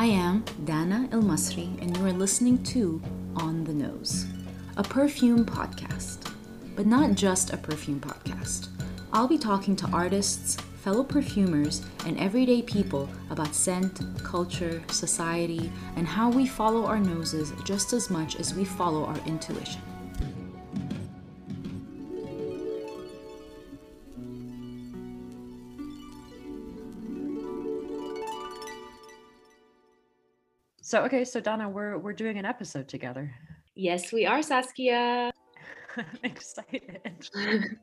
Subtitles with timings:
[0.00, 3.02] I am Dana El Masri, and you are listening to
[3.36, 4.24] On the Nose,
[4.78, 6.32] a perfume podcast.
[6.74, 8.68] But not just a perfume podcast.
[9.12, 16.08] I'll be talking to artists, fellow perfumers, and everyday people about scent, culture, society, and
[16.08, 19.82] how we follow our noses just as much as we follow our intuition.
[30.90, 33.32] So okay, so Dana, we're we're doing an episode together.
[33.76, 35.30] Yes, we are, Saskia.
[35.96, 37.28] I'm excited.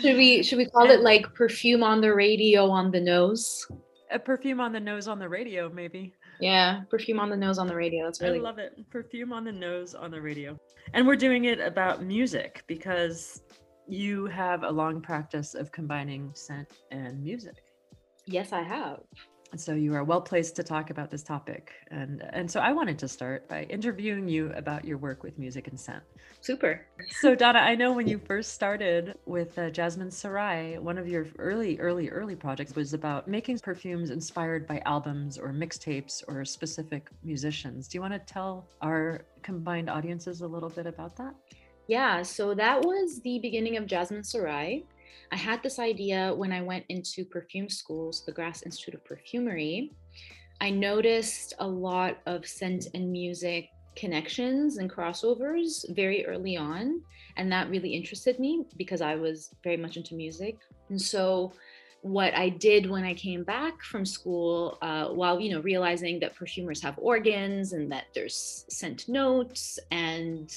[0.00, 3.66] should we should we call it like perfume on the radio on the nose?
[4.12, 6.14] A perfume on the nose on the radio, maybe.
[6.38, 8.04] Yeah, perfume on the nose on the radio.
[8.04, 8.78] That's really I love it.
[8.90, 10.56] Perfume on the nose on the radio.
[10.94, 13.42] And we're doing it about music because
[13.88, 17.56] you have a long practice of combining scent and music.
[18.26, 19.00] Yes, I have
[19.56, 21.72] so you are well placed to talk about this topic.
[21.90, 25.68] And and so i wanted to start by interviewing you about your work with music
[25.68, 26.02] and scent.
[26.40, 26.86] Super.
[27.20, 31.26] So dana i know when you first started with uh, jazmin saraï one of your
[31.38, 37.08] early early early projects was about making perfumes inspired by albums or mixtapes or specific
[37.24, 37.88] musicians.
[37.88, 41.34] Do you want to tell our combined audiences a little bit about that?
[41.88, 44.84] Yeah so that was the beginning of jazmin saraï
[45.32, 49.92] I had this idea when I went into perfume schools, the Grasse Institute of Perfumery.
[50.60, 57.00] I noticed a lot of scent and music connections and crossovers very early on.
[57.36, 60.58] And that really interested me because I was very much into music.
[60.88, 61.52] And so,
[62.02, 66.34] what I did when I came back from school, uh, while you know realizing that
[66.34, 70.50] perfumers have organs and that there's scent notes and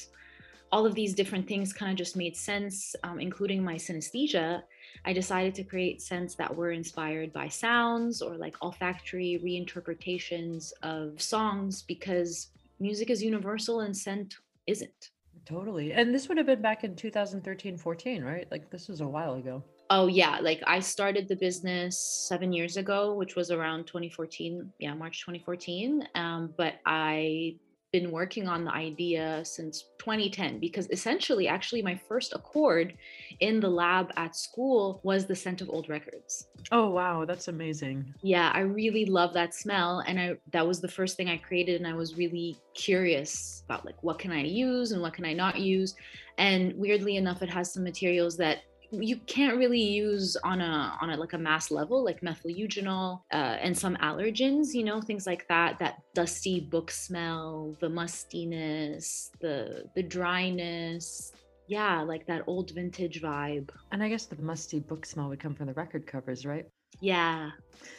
[0.73, 4.63] all of these different things kind of just made sense, um, including my synesthesia.
[5.05, 11.21] I decided to create scents that were inspired by sounds or like olfactory reinterpretations of
[11.21, 12.49] songs because
[12.79, 15.11] music is universal and scent isn't.
[15.45, 15.93] Totally.
[15.93, 18.47] And this would have been back in 2013, 14, right?
[18.49, 19.63] Like this was a while ago.
[19.91, 20.39] Oh, yeah.
[20.41, 24.73] Like I started the business seven years ago, which was around 2014.
[24.79, 26.07] Yeah, March 2014.
[26.15, 27.57] Um, but I
[27.93, 32.97] been working on the idea since 2010 because essentially actually my first accord
[33.39, 36.47] in the lab at school was the scent of old records.
[36.71, 38.13] Oh wow that's amazing.
[38.23, 41.79] Yeah i really love that smell and i that was the first thing i created
[41.79, 45.33] and i was really curious about like what can i use and what can i
[45.33, 45.95] not use?
[46.39, 48.63] And weirdly enough it has some materials that
[49.01, 53.21] you can't really use on a on a like a mass level like methyl eugenol
[53.31, 59.31] uh, and some allergens you know things like that that dusty book smell the mustiness
[59.41, 61.31] the the dryness.
[61.67, 63.69] Yeah like that old vintage vibe.
[63.91, 66.67] And i guess the musty book smell would come from the record covers right?
[67.01, 67.49] Yeah.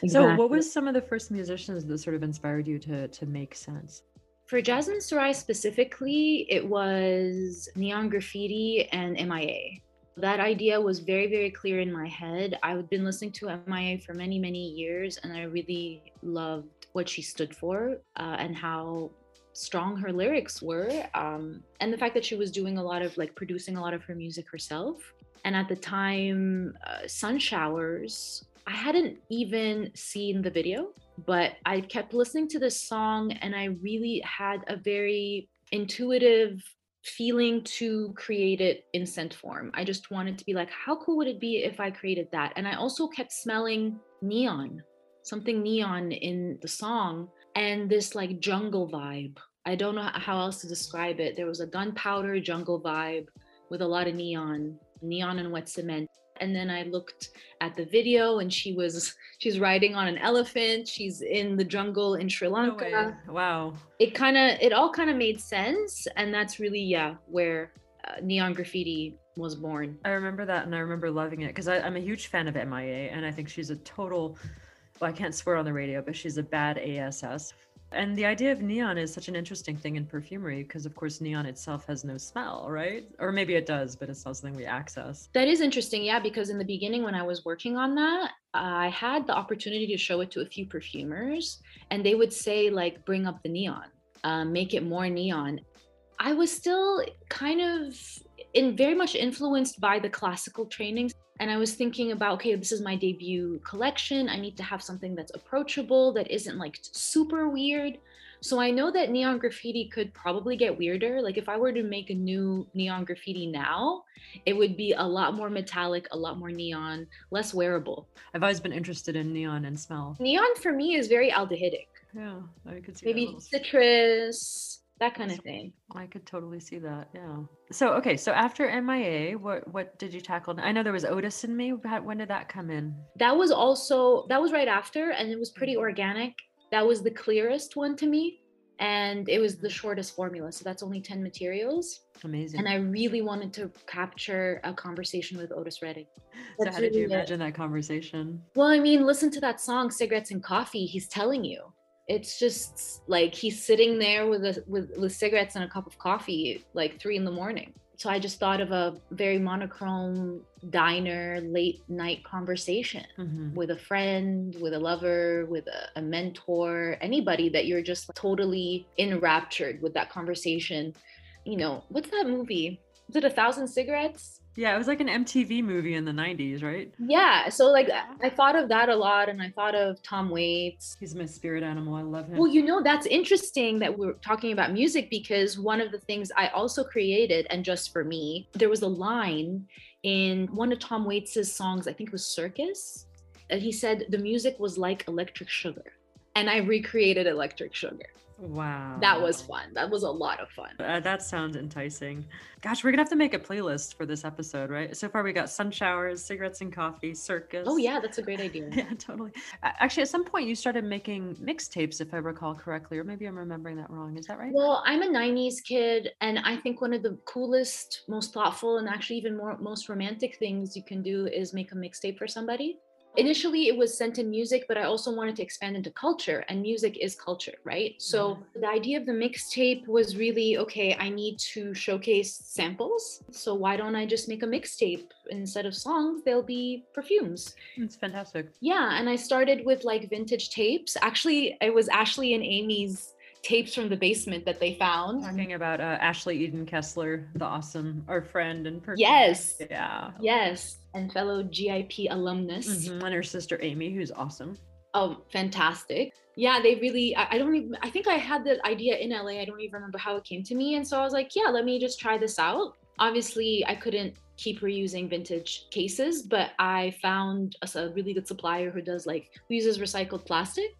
[0.01, 0.09] Exactly.
[0.09, 3.25] so what was some of the first musicians that sort of inspired you to to
[3.25, 4.03] make sense?
[4.47, 9.81] For Jazmin Saraï specifically, it was Neon Graffiti and MIA.
[10.17, 12.57] That idea was very, very clear in my head.
[12.63, 17.21] I've been listening to MIA for many, many years, and I really loved what she
[17.21, 19.11] stood for uh, and how
[19.51, 21.05] strong her lyrics were.
[21.13, 23.93] Um, and the fact that she was doing a lot of like producing a lot
[23.93, 25.13] of her music herself.
[25.43, 30.93] And at the time, uh, Sun Showers, I hadn't even seen the video,
[31.25, 36.63] but I kept listening to this song and I really had a very intuitive
[37.05, 39.71] feeling to create it in scent form.
[39.73, 42.53] I just wanted to be like, how cool would it be if I created that?
[42.55, 44.81] And I also kept smelling neon,
[45.23, 49.37] something neon in the song, and this like jungle vibe.
[49.65, 51.35] I don't know how else to describe it.
[51.35, 53.27] There was a gunpowder jungle vibe
[53.69, 56.09] with a lot of neon, neon and wet cement
[56.41, 57.29] and then i looked
[57.61, 60.87] at the video and she was she's riding on an elephant.
[60.87, 63.17] She's in the jungle in sri lanka.
[63.27, 63.73] no wow.
[63.99, 67.71] It kind of it all kind of made sense and that's really yeah where
[68.07, 69.97] uh, neon graffiti was born.
[70.05, 73.09] I remember that and i remember loving it because i'm a huge fan of mia
[73.11, 74.37] and i think she's a total
[74.99, 77.23] well i can't swear on the radio but she's a bad ass
[77.91, 81.21] and the idea of neon is such an interesting thing in perfumery because, of course,
[81.21, 83.07] neon itself has no smell, right?
[83.19, 85.29] Or maybe it does, but it's not something we access.
[85.33, 88.89] That is interesting, yeah, because in the beginning, when I was working on that, I
[88.89, 91.61] had the opportunity to show it to a few perfumers,
[91.91, 93.85] and they would say, like, bring up the neon,
[94.23, 95.61] um, make it more neon.
[96.19, 97.99] I was still kind of
[98.53, 102.71] in very much influenced by the classical trainings and I was thinking about, okay, this
[102.71, 104.29] is my debut collection.
[104.29, 107.97] I need to have something that's approachable, that isn't like super weird.
[108.41, 111.21] So I know that neon graffiti could probably get weirder.
[111.21, 114.03] Like if I were to make a new neon graffiti now,
[114.45, 118.07] it would be a lot more metallic, a lot more neon, less wearable.
[118.33, 120.15] I've always been interested in neon and smell.
[120.19, 121.87] Neon for me is very aldehydic.
[122.13, 122.35] Yeah,
[122.69, 125.73] I could see Maybe citrus, that kind of thing.
[125.93, 127.09] I could totally see that.
[127.13, 127.37] Yeah.
[127.71, 130.55] So okay, so after MIA, what what did you tackle?
[130.57, 131.73] I know there was Otis in me.
[131.73, 132.95] When did that come in?
[133.17, 135.81] That was also that was right after, and it was pretty mm-hmm.
[135.81, 136.33] organic.
[136.71, 138.39] That was the clearest one to me,
[138.79, 139.73] and it was the mm-hmm.
[139.73, 140.51] shortest formula.
[140.53, 141.99] So that's only ten materials.
[142.23, 142.59] Amazing.
[142.59, 146.07] And I really wanted to capture a conversation with Otis Redding.
[146.59, 147.45] so how did you imagine it.
[147.45, 148.41] that conversation?
[148.55, 151.73] Well, I mean, listen to that song, "Cigarettes and Coffee." He's telling you
[152.07, 155.97] it's just like he's sitting there with a with, with cigarettes and a cup of
[155.97, 157.73] coffee like three in the morning.
[157.97, 163.53] So i just thought of a very monochrome diner late night conversation mm-hmm.
[163.53, 168.85] with a friend with a lover with a, a, mentor anybody that you're just totally
[168.97, 170.93] enraptured with that conversation.
[171.45, 172.81] You know what's that movie?
[173.09, 176.63] Is it a thousand cigarettes yeah, it was like an MTV movie in the 90s,
[176.63, 176.93] right?
[176.97, 177.49] Yeah.
[177.49, 177.89] So like
[178.23, 180.95] I thought of that a lot and I thought of Tom Waits.
[180.99, 181.95] He's my spirit animal.
[181.95, 182.37] I love him.
[182.37, 186.31] Well, you know, that's interesting that we're talking about music because one of the things
[186.37, 189.67] I also created and just for me, there was a line
[190.03, 193.07] in one of Tom Waits's songs, I think it was Circus,
[193.49, 195.93] And he said the music was like electric sugar.
[196.35, 198.05] And I recreated electric sugar.
[198.37, 198.97] Wow.
[198.99, 199.73] That was fun.
[199.73, 200.71] That was a lot of fun.
[200.79, 202.25] Uh, that sounds enticing.
[202.61, 204.95] Gosh, we're going to have to make a playlist for this episode, right?
[204.95, 207.65] So far, we got sun showers, cigarettes and coffee, circus.
[207.69, 208.69] Oh, yeah, that's a great idea.
[208.73, 209.31] yeah, totally.
[209.63, 213.37] Actually, at some point, you started making mixtapes, if I recall correctly, or maybe I'm
[213.37, 214.17] remembering that wrong.
[214.17, 214.51] Is that right?
[214.53, 218.89] Well, I'm a 90s kid, and I think one of the coolest, most thoughtful, and
[218.89, 222.79] actually even more most romantic things you can do is make a mixtape for somebody
[223.17, 226.61] initially it was scent in music but i also wanted to expand into culture and
[226.61, 227.95] music is culture right?
[227.97, 228.61] So mm-hmm.
[228.61, 233.23] the idea of the mixtape was really okay i need to showcase samples.
[233.31, 235.09] So why don't i just make a mixtape?
[235.29, 237.55] Instead of songs they'll be perfumes.
[237.77, 238.51] It's fantastic.
[238.59, 240.97] Yeah and i started with like vintage tapes.
[241.01, 243.14] Actually it was ashley and amy's
[243.45, 245.23] tapes from the basement that they found.
[245.23, 248.99] Talking about uh, Ashley Eden Kessler, the awesome, our friend and person.
[248.99, 249.61] Yes.
[249.69, 250.11] Yeah.
[250.19, 250.79] Yes.
[250.95, 252.67] And fellow GIP alumnus.
[252.67, 253.05] Mm-hmm.
[253.05, 254.57] And her sister Amy, who's awesome.
[254.95, 256.13] Oh, fantastic.
[256.35, 259.39] Yeah, they really, I, I don't even, I think I had the idea in LA.
[259.39, 260.75] I don't even remember how it came to me.
[260.75, 262.75] And so I was like, yeah, let me just try this out.
[262.97, 268.71] Obviously, I couldn't keep reusing vintage cases, but I found a, a really good supplier
[268.71, 270.75] who does like, who uses recycled plastic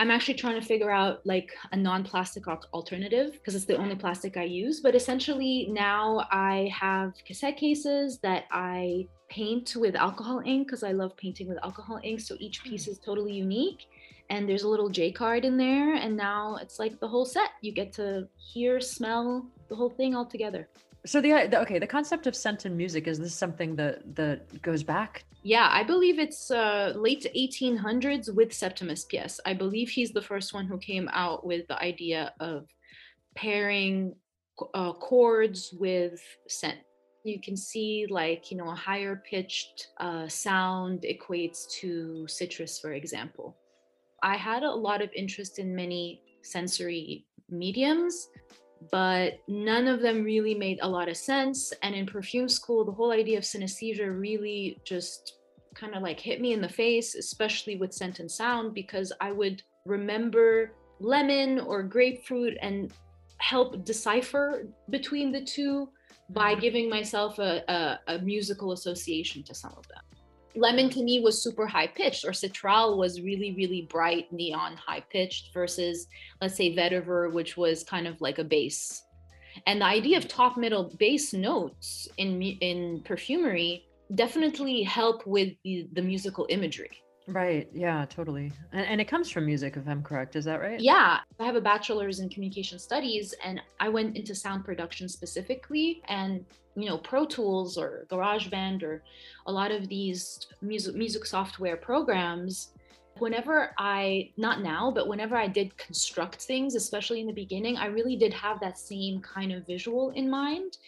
[0.00, 4.38] I'm actually trying to figure out like a non-plastic alternative because it's the only plastic
[4.38, 4.80] I use.
[4.80, 10.92] But essentially now I have cassette cases that I paint with alcohol ink because I
[10.92, 12.20] love painting with alcohol ink.
[12.20, 12.70] So each hmm.
[12.70, 13.88] piece is totally unique.
[14.30, 15.96] And there's a little J card in there.
[15.96, 17.50] And now it's like the whole set.
[17.60, 20.66] You get to hear, smell the whole thing all together.
[21.06, 24.62] So the, the okay, the concept of scent in music is this something that that
[24.62, 25.24] goes back?
[25.42, 29.40] Yeah, I believe it's uh, late 1800s with Septimus Piesse.
[29.46, 32.66] I believe he's the first one who came out with the idea of
[33.34, 34.14] pairing
[34.74, 36.78] uh, chords with scent.
[37.24, 42.92] You can see like you know a higher pitched uh, sound equates to citrus, for
[42.92, 43.56] example.
[44.22, 48.28] I had a lot of interest in many sensory mediums
[48.90, 51.72] but none of them really made a lot of sense.
[51.82, 55.34] And in perfume school, the whole idea of synesthesia really just
[55.74, 59.32] kind of like hit me in the face, especially with scent and sound, because I
[59.32, 62.92] would remember lemon or grapefruit and
[63.38, 65.88] help decipher between the two
[66.30, 66.60] by mm-hmm.
[66.60, 70.02] giving myself a, a, a musical association to some of them
[70.56, 75.00] lemon to me was super high pitched or citral was really really bright neon high
[75.10, 76.08] pitched versus
[76.40, 79.04] let's say vetiver which was kind of like a bass
[79.66, 83.84] and the idea of top middle bass notes in in perfumery
[84.16, 86.90] definitely help with the, the musical imagery
[87.30, 87.68] Right.
[87.72, 88.52] Yeah, totally.
[88.72, 90.36] And, and, it comes from music, if I'm correct.
[90.36, 90.80] Is that right?
[90.80, 91.18] Yeah.
[91.38, 96.02] I have a bachelor's in communication studies and I went into sound production specifically.
[96.08, 96.44] And,
[96.76, 99.02] you know, Pro Tools or GarageBand or
[99.46, 102.72] a lot of these music, music software programs,
[103.18, 107.86] whenever I, not now, but whenever I did construct things, especially in the beginning, I
[107.86, 110.78] really did have that same kind of visual in mind.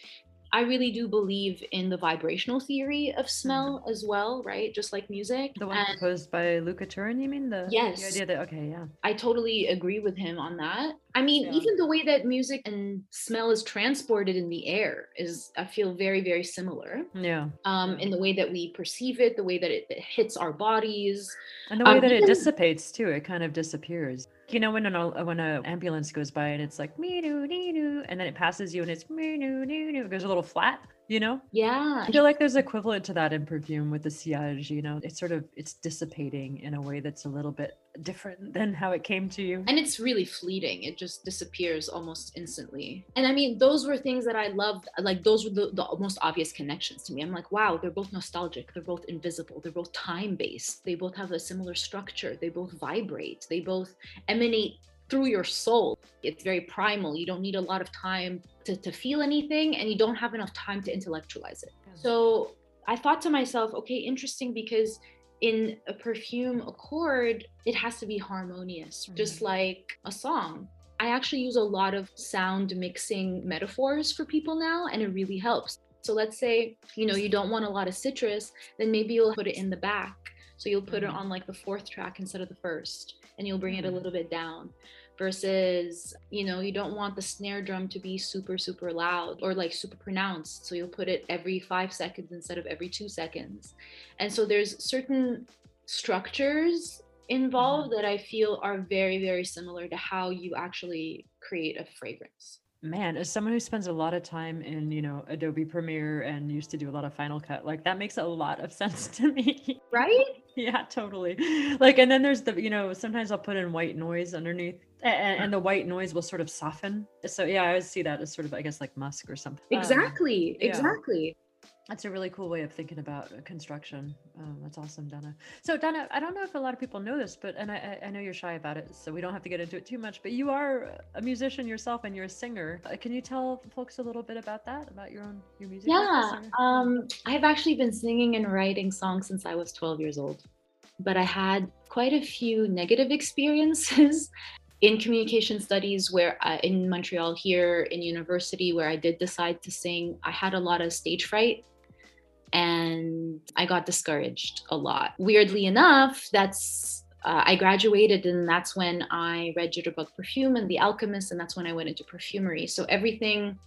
[0.55, 3.89] I really do believe in the vibrational theory of smell mm-hmm.
[3.89, 4.71] as well, right?
[4.73, 5.53] Just like music.
[5.57, 7.49] The one and proposed by Luca Turin, you mean?
[7.49, 8.01] The, yes.
[8.01, 8.85] The idea that, okay, yeah.
[9.03, 10.93] I totally agree with him on that.
[11.15, 11.53] I mean, Yeah.
[11.53, 15.95] even the way that music and smell is transported in the air is, I feel,
[15.95, 17.03] very, very similar.
[17.15, 17.49] Yeah.
[17.65, 20.53] Um, in the way that we perceive it, the way that it, it hits our
[20.53, 21.35] bodies.
[21.71, 24.27] And the way Um, that it dissipates too, it kind of disappears.
[24.49, 27.71] You know, when an when an ambulance goes by and it's like me doo dee
[27.71, 30.27] doo, and then it passes you and it's me doo doo doo, it goes a
[30.27, 30.79] little flat.
[31.09, 32.05] You know, Yeah.
[32.07, 34.69] I feel like there's equivalent to that in perfume with the sillage.
[34.69, 38.53] You know, it's sort of it's dissipating in a way that's a little bit different
[38.53, 39.63] than how it came to you.
[39.67, 40.83] and it's really fleeting.
[40.83, 43.05] It just disappears almost instantly.
[43.15, 46.17] And i mean those were things that i loved like those were the, the most
[46.21, 47.21] obvious connections to me.
[47.21, 48.73] I'm like wow they're both nostalgic.
[48.73, 49.59] They're both invisible.
[49.61, 52.35] They're both time based they both have a similar structure.
[52.39, 53.45] They both vibrate.
[53.49, 53.95] They both
[54.27, 54.75] emanate
[55.09, 55.99] through your soul.
[56.23, 57.15] It's very primal.
[57.15, 60.33] You don't need a lot of time to, to feel anything and you don't have
[60.33, 62.55] enough time to intellectualize it so
[62.85, 64.99] I thought to myself, okay, interesting because
[65.39, 70.67] in a perfume accord, it has to be harmonious, just like a song.
[70.99, 75.37] I actually use a lot of sound mixing metaphors for people now, and it really
[75.37, 75.79] helps.
[76.01, 79.33] So let's say, you know, you don't want a lot of citrus, then maybe you'll
[79.33, 80.15] put it in the back.
[80.57, 81.15] So you'll put it Mhm.
[81.15, 83.93] on like the fourth track instead of the first, and you'll bring it a Mhm.
[83.93, 84.73] little bit down
[85.17, 89.53] versus you know you don't want the snare drum to be super super loud or
[89.53, 90.65] like super pronounced.
[90.65, 93.73] So you'll put it every five seconds instead of every two seconds.
[94.19, 95.47] And so there's certain
[95.85, 98.01] structures involved mm-hmm.
[98.01, 102.59] that i feel are very very similar to how you actually create a fragrance.
[102.81, 106.51] Man, as someone who spends a lot of time in, you know, Adobe Premiere and
[106.51, 109.07] used to do a lot of Final Cut, like that makes a lot of sense
[109.07, 109.81] to me.
[109.91, 110.25] right?
[110.57, 111.37] Yeah, totally.
[111.79, 115.43] Like, and then there's the, you know, sometimes I'll put in white noise underneath, and,
[115.43, 117.07] and the white noise will sort of soften.
[117.25, 119.77] So yeah, I always see that as sort of, I guess, like musk or something.
[119.77, 120.67] Um, exactly yeah.
[120.67, 121.35] exactly
[121.89, 124.15] that's a really cool way of thinking about uh, construction.
[124.39, 125.35] Um, that's awesome, Dana.
[125.63, 127.99] So, Dana, I don't know if a lot of people know this, but and I,
[128.01, 129.85] I I know you're shy about it, so we don't have to get into it
[129.85, 130.21] too much.
[130.23, 132.81] But you are a musician yourself, and you're a singer.
[132.85, 135.89] Uh, can you tell folks a little bit about that, about your own your music?
[135.89, 140.43] yeah um i've actually been singing and writing songs since i was 12 years old
[140.99, 144.31] but i had quite a few negative experiences
[144.83, 149.71] in communication studies where I, in montreal here in university where i did decide to
[149.71, 151.63] sing i had a lot of stage fright
[152.51, 159.05] and i got discouraged a lot weirdly enough that's uh, I graduated, and that's when
[159.09, 162.67] I read Jitterbug Perfume and The Alchemist, and that's when I went into perfumery.
[162.67, 163.57] So everything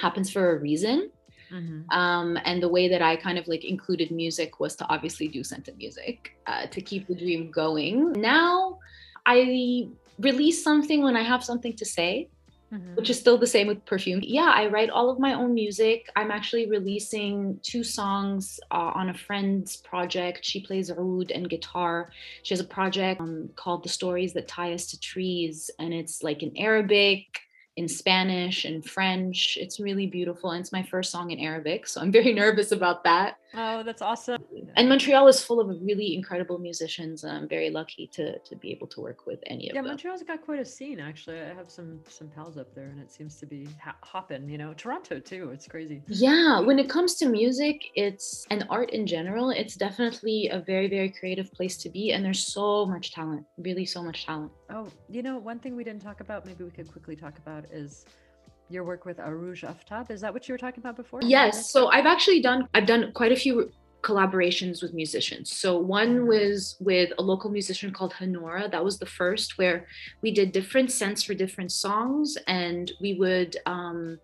[0.00, 1.10] happens for a reason
[1.50, 1.92] Mhm.
[1.92, 5.42] um, and the way that I kind of like included music was to obviously do
[5.44, 8.12] scented music uh, to keep the dream going.
[8.12, 8.78] Now
[9.24, 9.88] I
[10.18, 12.28] release something when I have something to say,
[12.72, 12.96] Mhm.
[12.96, 14.20] which is still the same with perfume.
[14.24, 16.10] Yeah, I write all of my own music.
[16.16, 20.44] I'm actually releasing two songs uh, on a friend's project.
[20.44, 22.10] She plays oud and guitar.
[22.42, 26.22] She has a project um, called The Stories That Tie Us to Trees, and it's
[26.24, 27.24] like in Arabic,
[27.76, 29.56] in Spanish, and French.
[29.60, 33.04] It's really beautiful, and it's my first song in Arabic, so I'm very nervous about
[33.04, 33.36] that.
[33.58, 34.42] Oh, that's awesome.
[34.76, 38.70] And Montreal is full of really incredible musicians, and I'm very lucky to to be
[38.70, 39.86] able to work with any of Yeah, them.
[39.86, 41.40] Yeah, Montreal's got quite a scene actually.
[41.40, 44.48] I have some some pals up there, and it seems to be ha- hopping.
[44.48, 45.50] You know, Toronto too.
[45.54, 46.02] It's crazy.
[46.08, 50.88] Yeah, when it comes to music, it's and art in general, it's definitely a very,
[50.88, 52.12] very creative place to be.
[52.12, 54.52] And there's so much talent, really so much talent.
[54.68, 57.64] Oh, you know, one thing we didn't talk about, maybe we could quickly talk about
[57.72, 58.04] is
[58.68, 60.10] your work with Arooj Aftab.
[60.10, 61.20] Is that what you were talking about before?
[61.22, 61.70] Yes.
[61.70, 63.70] So I've actually done I've done quite a few
[64.02, 65.50] collaborations with musicians.
[65.50, 68.68] So one was with a local musician called Honora.
[68.68, 69.86] That was the first where
[70.22, 74.18] we did different scents for different songs, and we would um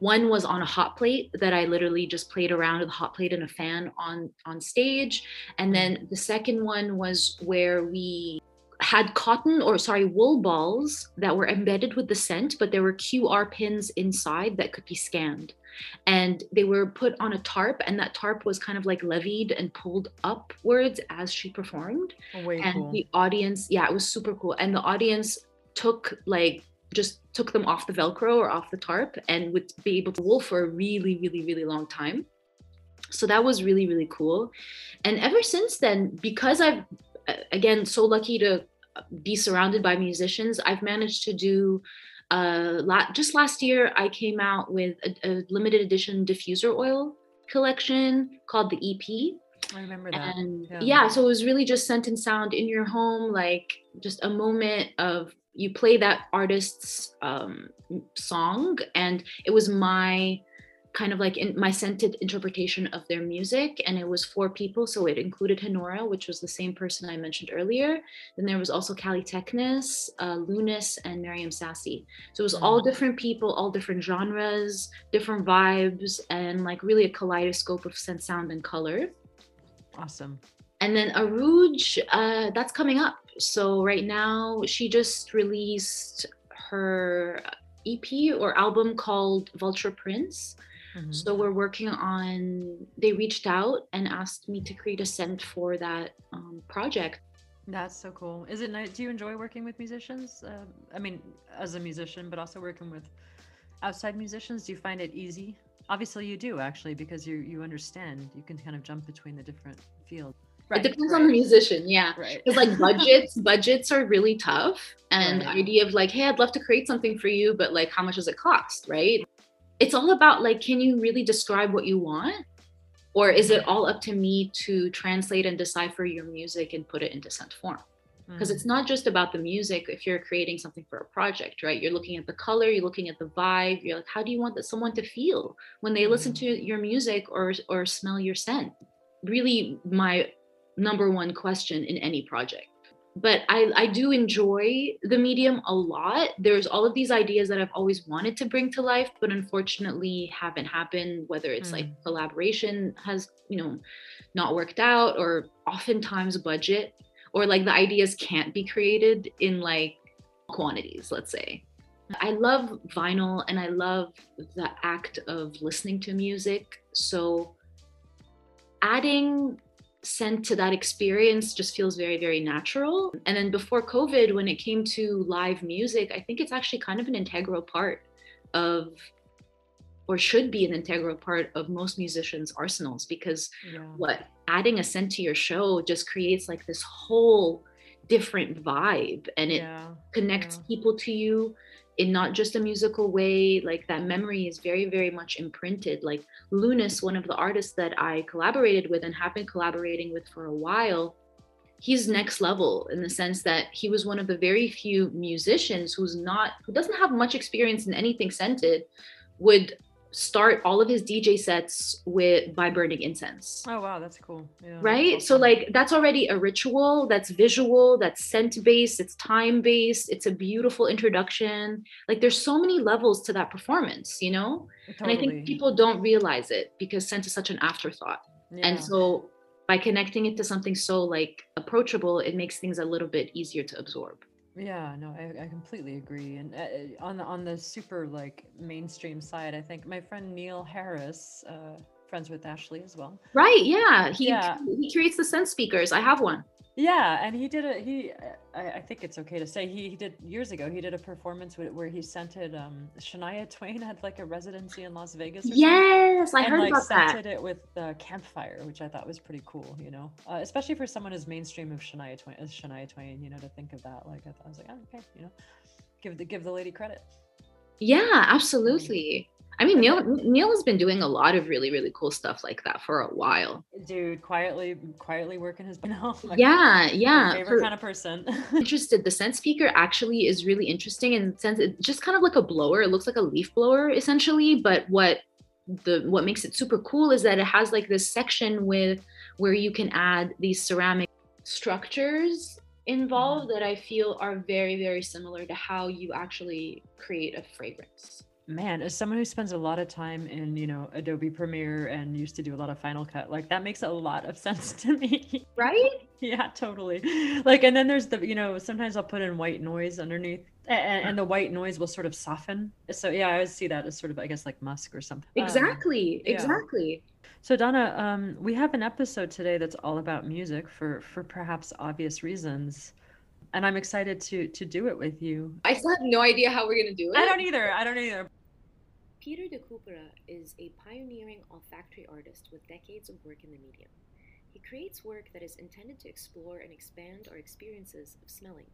[0.00, 3.14] one was on a hot plate that I literally just played around with a hot
[3.14, 5.24] plate and a fan on on stage.
[5.58, 8.40] And then the second one was where we
[8.80, 12.92] had cotton or sorry wool balls that were embedded with the scent but there were
[12.92, 15.54] qr pins inside that could be scanned.
[16.06, 19.52] And they were put on a tarp and that tarp was kind of like levied
[19.52, 22.14] and pulled upwards as she performed.
[22.34, 22.92] Oh, way and cool.
[22.92, 24.54] the audience yeah it was super cool.
[24.58, 25.38] And the audience
[25.74, 26.62] took like
[26.94, 30.22] just took them off the velcro or off the tarp and would be able to
[30.22, 32.26] wool for a really really really long time.
[33.10, 34.52] So that was really really cool.
[35.04, 36.84] And ever since then because i've
[37.52, 38.64] again so lucky to
[39.22, 41.82] be surrounded by musicians i've managed to do
[42.30, 47.14] uh la- just last year i came out with a, a limited edition diffuser oil
[47.50, 49.38] collection called the ep
[49.74, 50.36] I remember that.
[50.36, 50.80] and yeah.
[50.80, 51.08] yeah.
[51.08, 54.90] so it was really just scent and sound in your home like just a moment
[54.98, 57.68] of you play that artist's um,
[58.14, 60.40] song and it was my
[61.00, 64.84] kind of like in my scented interpretation of their music and it was four people
[64.94, 67.90] so it included Honora which was the same person I mentioned earlier
[68.36, 69.88] then there was also Callie Technis,
[70.24, 71.96] uh, Lunice and Meryem Saci
[72.34, 72.88] so it was all Mm-hmm.
[72.88, 74.72] different people all different genres
[75.16, 78.98] different vibes and like really a kaleidoscope of sense sound and color
[80.02, 80.34] Awesome.
[80.84, 83.16] and then Arooj, uh, that's coming up.
[83.52, 86.26] So right now, she just released
[86.70, 87.42] her
[87.92, 88.06] EP
[88.42, 90.36] or album called Vulture Prince.
[90.94, 91.14] Mhm.
[91.14, 92.86] So we're working on.
[92.96, 97.20] They reached out and asked me to create a scent for that um, project.
[97.66, 98.46] That's so cool.
[98.48, 98.90] Is it nice?
[98.90, 100.42] Do you enjoy working with musicians?
[100.42, 100.64] Uh,
[100.94, 101.20] I mean,
[101.56, 103.04] as a musician, but also working with
[103.82, 104.64] outside musicians.
[104.64, 105.56] Do you find it easy?
[105.90, 108.30] Obviously, you do actually, because you you understand.
[108.34, 109.78] You can kind of jump between the different
[110.08, 110.36] fields.
[110.70, 112.12] Right, it depends on the musician, yeah.
[112.18, 112.42] Right.
[112.44, 114.78] Because like budgets, budgets are really tough,
[115.10, 117.90] and the idea of like, hey, I'd love to create something for you, but like,
[117.90, 119.26] how much does it cost, right?
[119.80, 122.44] It's all about like, can you really describe what you want,
[123.14, 127.02] or is it all up to me to translate and decipher your music and put
[127.02, 127.78] it into scent form?
[128.28, 128.74] Because it's mm.
[128.74, 129.86] not just about the music.
[129.88, 131.80] If you're creating something for a project, right?
[131.80, 133.82] You're looking at the color, you're looking at the vibe.
[133.82, 136.38] You're like, how do you want that someone to feel when they listen mm.
[136.40, 138.72] to your music or or smell your scent?
[139.24, 140.30] Really, my
[140.76, 142.66] number one question in any project.
[143.20, 146.30] But I, I do enjoy the medium a lot.
[146.38, 150.32] There's all of these ideas that I've always wanted to bring to life, but unfortunately
[150.38, 152.02] haven't happened, whether it's like Mm.
[152.04, 153.78] collaboration has, you know,
[154.34, 156.94] not worked out or oftentimes budget
[157.32, 159.96] or like the ideas can't be created in like
[160.48, 161.64] quantities, let's say.
[162.20, 164.12] I love vinyl and I love
[164.54, 166.82] the act of listening to music.
[166.94, 167.54] So
[168.82, 169.60] adding
[170.08, 173.12] scent to that experience just feels very, very natural.
[173.26, 176.98] And then before COVID, when it came to live music, I think it's actually kind
[176.98, 178.02] of an integral part
[178.54, 178.94] of,
[180.08, 183.80] or should be an integral part of most musicians' arsenals because Yeah.
[183.96, 187.64] what adding a scent to your show just creates like this whole
[188.08, 189.88] different vibe and it yeah.
[190.12, 190.66] connects yeah.
[190.68, 191.54] people to you
[191.98, 196.02] in not just a musical way like that memory is very very much imprinted.
[196.02, 200.26] Like lunice one of the artists that i collaborated with and have been collaborating with
[200.28, 201.14] for a while
[201.80, 205.94] he's next level in the sense that he was one of the very few musicians
[205.94, 208.84] who's not who doesn't have much experience in anything scented
[209.38, 209.76] would
[210.10, 213.64] start all of his dj sets with by burning incense.
[213.68, 214.48] Oh wow, that's cool.
[214.62, 214.70] Yeah.
[214.74, 215.22] that's right?
[215.22, 220.26] so like that's already a ritual that's visual that's scent based it's time based it's
[220.26, 221.84] a beautiful introduction.
[222.08, 224.68] Like there's so many levels to that performance you know?
[225.00, 228.22] And i think people don't realize it because scent is such an afterthought.
[228.50, 228.66] Yeah.
[228.66, 229.28] and so
[229.66, 233.62] by connecting it to something so like approachable it makes things a little bit easier
[233.62, 234.24] to absorb
[234.58, 236.36] Yeah, no, I, I completely agree.
[236.36, 240.64] And uh, on the on the super like mainstream side, I think my friend Neil
[240.64, 241.76] Harris, uh,
[242.08, 243.18] friends with Ashley as well.
[243.34, 244.56] right yeah he Yeah.
[244.80, 246.42] he creates the scent speakers i have one
[246.78, 248.12] Yeah, and he did a he.
[248.54, 250.70] I, I think it's okay to say he, he did years ago.
[250.70, 254.84] He did a performance with, where he scented um Shania Twain had like a residency
[254.84, 255.42] in Las Vegas.
[255.42, 258.86] Something, yes i and heard like about that scented it with uh, campfire, which I
[258.86, 259.76] thought was pretty cool.
[259.82, 263.20] You know, uh, especially for someone as mainstream of Shania Twain as Shania Twain.
[263.24, 265.22] You know, to think of that, like I, thought, I was like, oh, okay, you
[265.22, 265.32] know,
[266.00, 267.02] give the give the lady credit.
[267.80, 269.28] Yeah, absolutely.
[269.60, 272.62] I mean, Neil Neil has been doing a lot of really really cool stuff like
[272.64, 273.64] that for a while.
[273.86, 275.82] Dude, quietly quietly working his.
[275.84, 277.32] No, my Yeah, yeah.
[277.32, 278.26] favorite for- kind of person.
[278.54, 279.04] interested.
[279.04, 282.36] The scent speaker actually is really interesting in the sense it's just kind of like
[282.36, 282.82] a blower.
[282.82, 285.18] It looks like a leaf blower essentially, but what
[285.84, 289.04] the what makes it super cool is that it has like this section with
[289.38, 291.10] where you can add these ceramic
[291.42, 293.58] structures involved mm-hmm.
[293.58, 298.22] that I feel are very very similar to how you actually create a fragrance.
[298.48, 302.16] Man, as someone who spends a lot of time in, you know, Adobe Premiere and
[302.16, 304.72] used to do a lot of Final Cut, like that makes a lot of sense
[304.72, 305.46] to me.
[305.54, 305.90] Right?
[306.20, 307.02] yeah, totally.
[307.44, 311.04] Like, and then there's the, you know, sometimes I'll put in white noise underneath, and,
[311.04, 312.72] and the white noise will sort of soften.
[312.90, 315.28] So yeah, I always see that as sort of, I guess, like musk or something.
[315.42, 316.22] Um, Exactly.
[316.24, 316.32] yeah.
[316.32, 317.02] Exactly.
[317.42, 321.74] so Dana, um, we have an episode today that's all about music for for perhaps
[321.78, 322.94] obvious reasons,
[323.52, 325.54] and I'm excited to to do it with you.
[325.66, 327.16] I still have no idea how we're gonna do it.
[327.18, 327.70] I don't either.
[327.70, 328.30] I don't either.
[329.28, 333.90] Peter de Cupere is a pioneering olfactory artist with decades of work in the medium.
[334.54, 338.70] He creates work that is intended to explore and expand our experiences of smelling.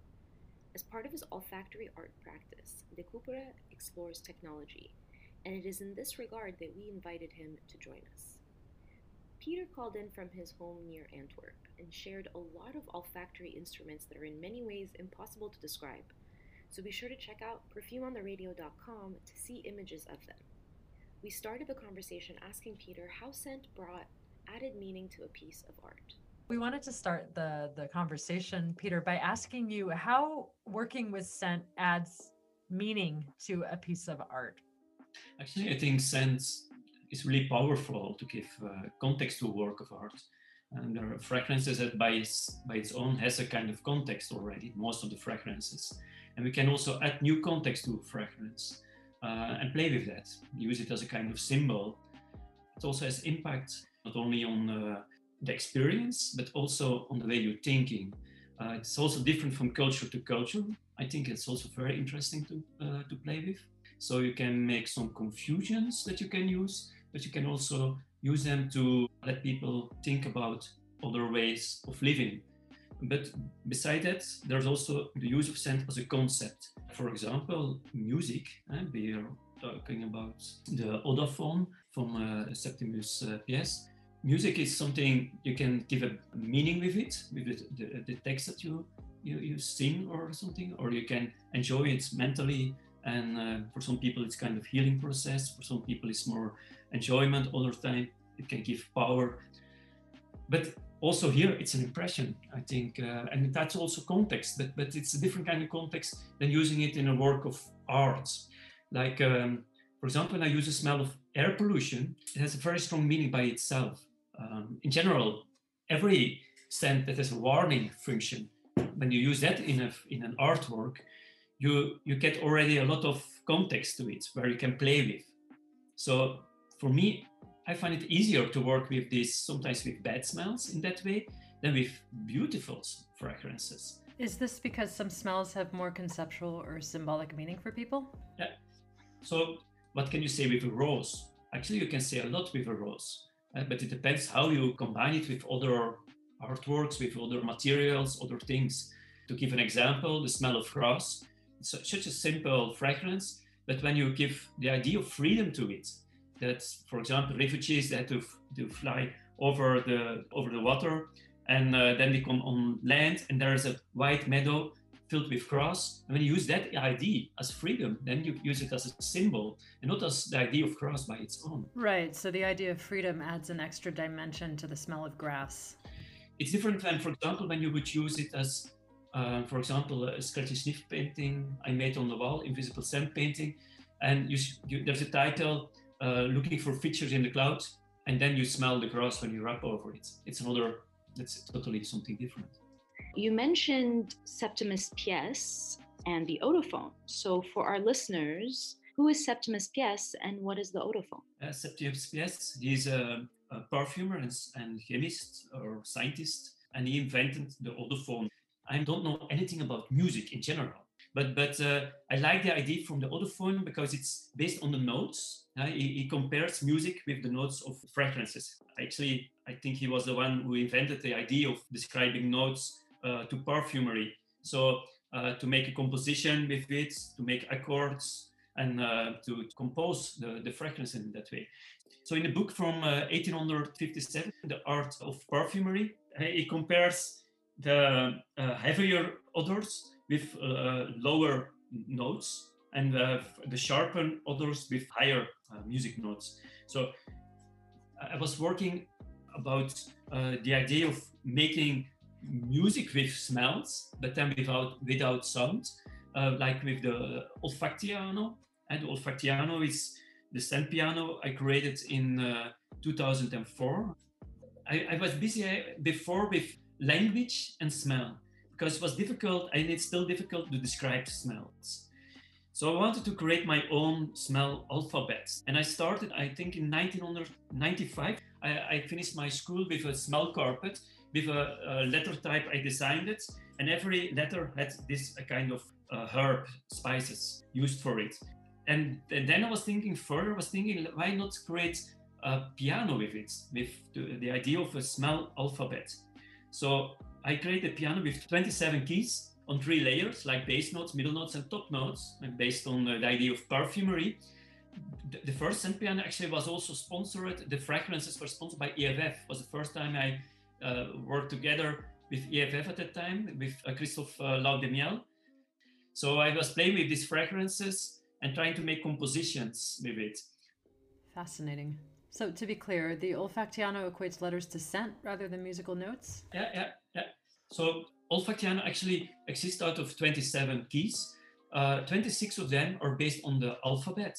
[0.73, 4.95] As part of his olfactory art practice, de Cupera explores technology,
[5.45, 8.39] and it is in this regard that we invited him to join us.
[9.41, 14.05] Peter called in from his home near Antwerp and shared a lot of olfactory instruments
[14.05, 16.05] that are in many ways impossible to describe
[16.75, 20.37] so be sure to check out perfumeontheradio.com to see images of them.
[21.23, 24.09] we started the conversation asking Peter how scent brought
[24.53, 26.09] added meaning to a piece of art.
[26.49, 31.63] We wanted to start the the conversation, Peter, by asking you how working with scent
[31.79, 32.13] adds
[32.69, 33.15] meaning
[33.47, 34.59] to a piece of art.
[35.41, 36.43] Actually, I think scent
[37.15, 40.21] is really powerful to give uh, context to a work of art.
[40.73, 42.35] And there are fragrances that by its,
[42.69, 45.83] by its own has a kind of context already, most of the fragrances.
[46.37, 48.83] And we can also add new context to fragments
[49.23, 51.97] uh, and play with that, use it as a kind of symbol.
[52.77, 55.03] It also has impact not only on uh,
[55.43, 58.13] the experience, but also on the way you're thinking.
[58.61, 60.63] Uh, it's also different from culture to culture.
[60.99, 63.59] I think it's also very interesting to, uh, to play with.
[63.99, 68.45] So you can make some confusions that you can use, but you can also use
[68.45, 70.69] them to let people think about
[71.03, 72.41] other ways of living.
[73.03, 73.31] But
[73.69, 76.71] beside that, there's also the use of scent as a concept.
[76.93, 78.47] For example, music.
[78.73, 78.85] Eh?
[78.93, 79.27] We are
[79.61, 83.39] talking about the odophone from uh, Septimus uh,
[84.25, 88.47] music is something you can give a meaning with it, with the, the, the text
[88.47, 88.85] that you,
[89.23, 92.75] you, you sing or something, or you can enjoy it mentally.
[93.05, 95.55] And uh, for some people, it's kind of healing process.
[95.55, 96.55] For some people, it's more
[96.93, 97.55] enjoyment.
[97.55, 99.39] Other time, it can give power.
[100.49, 104.59] But also here, it's an impression, I think, uh, and that's also context.
[104.59, 107.61] But but it's a different kind of context than using it in a work of
[107.89, 108.29] art.
[108.91, 109.65] Like, um,
[110.01, 113.07] for example, when I use the smell of air pollution, it has a very strong
[113.07, 114.01] meaning by itself
[114.39, 115.45] um, in general,
[115.91, 118.49] every scent that has a warning function,
[118.97, 120.97] when you use that in, a, in an artwork,
[121.59, 125.25] you, you get already a lot of context to it where you can play with.
[125.97, 126.41] So
[126.79, 127.27] for me,
[127.67, 131.27] I find it easier to work with this sometimes with bad smells in that way
[131.63, 131.93] than with
[132.27, 132.83] beautiful
[133.19, 134.01] fragrances.
[134.19, 138.15] Is this because some smells have more conceptual or symbolic meaning for people?
[138.39, 138.53] Yeah.
[139.23, 139.57] So,
[139.95, 141.25] what can you say with a rose?
[141.55, 143.29] Actually, you can say a lot with a rose.
[143.57, 145.95] Uh, but it depends how you combine it with other
[146.43, 148.93] artworks, with other materials, other things.
[149.29, 151.25] To give an example, the smell of grass.
[151.61, 155.91] It's such a simple fragrance, but when you give the idea of freedom to it,
[156.41, 158.23] that, for example, refugees had to,
[158.57, 161.09] to fly over the over the water,
[161.49, 164.73] and uh, then they come on land, and there is a white meadow
[165.09, 166.01] filled with grass.
[166.07, 169.59] And when you use that idea as freedom, then you use it as a symbol
[169.83, 171.67] and not as the idea of grass by its own.
[171.75, 172.17] Right.
[172.17, 175.77] So the idea of freedom adds an extra dimension to the smell of grass.
[176.39, 178.73] It's different than, for example, when you would use it as,
[179.13, 183.55] uh, for example, a scratchy sniff painting I made on the wall, invisible scent painting,
[184.03, 188.37] and you, you, there's a title uh, looking for features in the clouds, and then
[188.37, 190.09] you smell the grass when you wrap over it.
[190.27, 190.81] It's another.
[191.17, 192.49] That's totally something different.
[193.15, 196.91] You mentioned Septimus Piesse and the odophone.
[197.07, 201.23] So, for our listeners, who is Septimus Piesse and what is the odophone?
[201.43, 207.55] Uh, Septimus Piesse, he's a, a perfumer and, and, chemist or scientist, and he invented
[207.61, 208.29] the odophone.
[208.69, 210.84] I don't know anything about music in general,
[211.15, 214.79] but but uh, I like the idea from the odophone because it's based on the
[214.79, 215.45] notes.
[215.57, 218.57] Uh, he, he, compares music with the notes of fragrances.
[218.83, 223.25] Actually, I think he was the one who invented the idea of describing notes uh,
[223.27, 224.17] to perfumery.
[224.43, 224.81] So
[225.13, 230.41] uh, to make a composition with it, to make accords, and uh, to compose the,
[230.43, 231.47] the fragrance in that way.
[232.03, 237.23] So in the book from 1857, The Art of Perfumery, he compares
[237.59, 240.37] the heavier odors with
[241.03, 241.51] lower
[241.87, 246.41] notes and uh, the sharpen others with higher uh, music notes.
[246.67, 246.91] So
[248.13, 248.87] I was working
[249.35, 249.73] about
[250.13, 251.87] uh, the idea of making
[252.23, 255.71] music with smells, but then without without sound,
[256.15, 258.35] uh, like with the olfactiano.
[258.71, 259.97] And olfactiano is
[260.33, 262.49] the scent piano I created in uh,
[262.83, 263.95] 2004.
[264.67, 268.17] I, I, was busy uh, before with language and smell
[268.57, 271.87] because it was difficult and it's still difficult to describe smells.
[272.53, 275.29] So I wanted to create my own smell alphabet.
[275.49, 278.19] And I started, I think, in 1995.
[278.43, 280.79] I, I finished my school with a smell carpet
[281.13, 283.23] with a, a, letter type I designed it,
[283.59, 288.17] and every letter had this kind of uh, herb spices used for it.
[288.67, 290.33] And, and, then I was thinking further.
[290.33, 291.83] I was thinking, why not create
[292.23, 295.95] a piano with it, with the, the idea of a smell alphabet?
[296.51, 296.93] So
[297.25, 301.35] I created a piano with 27 keys on three layers, like bass notes, middle notes,
[301.35, 304.19] and top notes, and based on uh, the idea of perfumery.
[305.25, 307.49] The, first scent piano actually was also sponsored.
[307.49, 308.99] The fragrances were sponsored by IFF.
[309.01, 310.19] It was the first time I
[310.65, 315.03] uh, worked together with IFF at that time, with uh, Christophe uh, Laudamiel.
[315.93, 320.19] So I was playing with these fragrances and trying to make compositions with it.
[321.15, 321.79] Fascinating.
[322.15, 326.23] So to be clear, the olfactiano equates letters to scent rather than musical notes?
[326.33, 327.03] Yeah, yeah, yeah.
[327.51, 331.13] So olfactiano actually exists out of 27 keys.
[331.53, 334.17] Uh, 26 of them are based on the alphabet,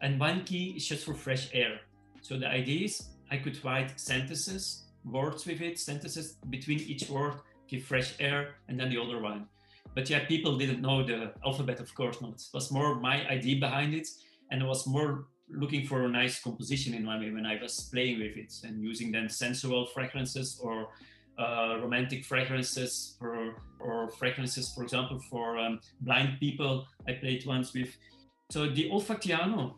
[0.00, 1.80] and one key is just for fresh air.
[2.22, 7.34] So the idea is I could write sentences, words with it, sentences between each word,
[7.66, 9.48] give fresh air, and then the other one.
[9.96, 12.34] But yeah, people didn't know the alphabet, of course not.
[12.34, 14.06] It was more my idea behind it,
[14.52, 17.88] and it was more looking for a nice composition in one way when I was
[17.92, 20.88] playing with it and using then sensual fragrances or
[21.38, 26.86] uh, romantic fragrances or, or fragrances, for example, for um, blind people.
[27.08, 27.96] I played once with.
[28.50, 29.74] So the olfactiano,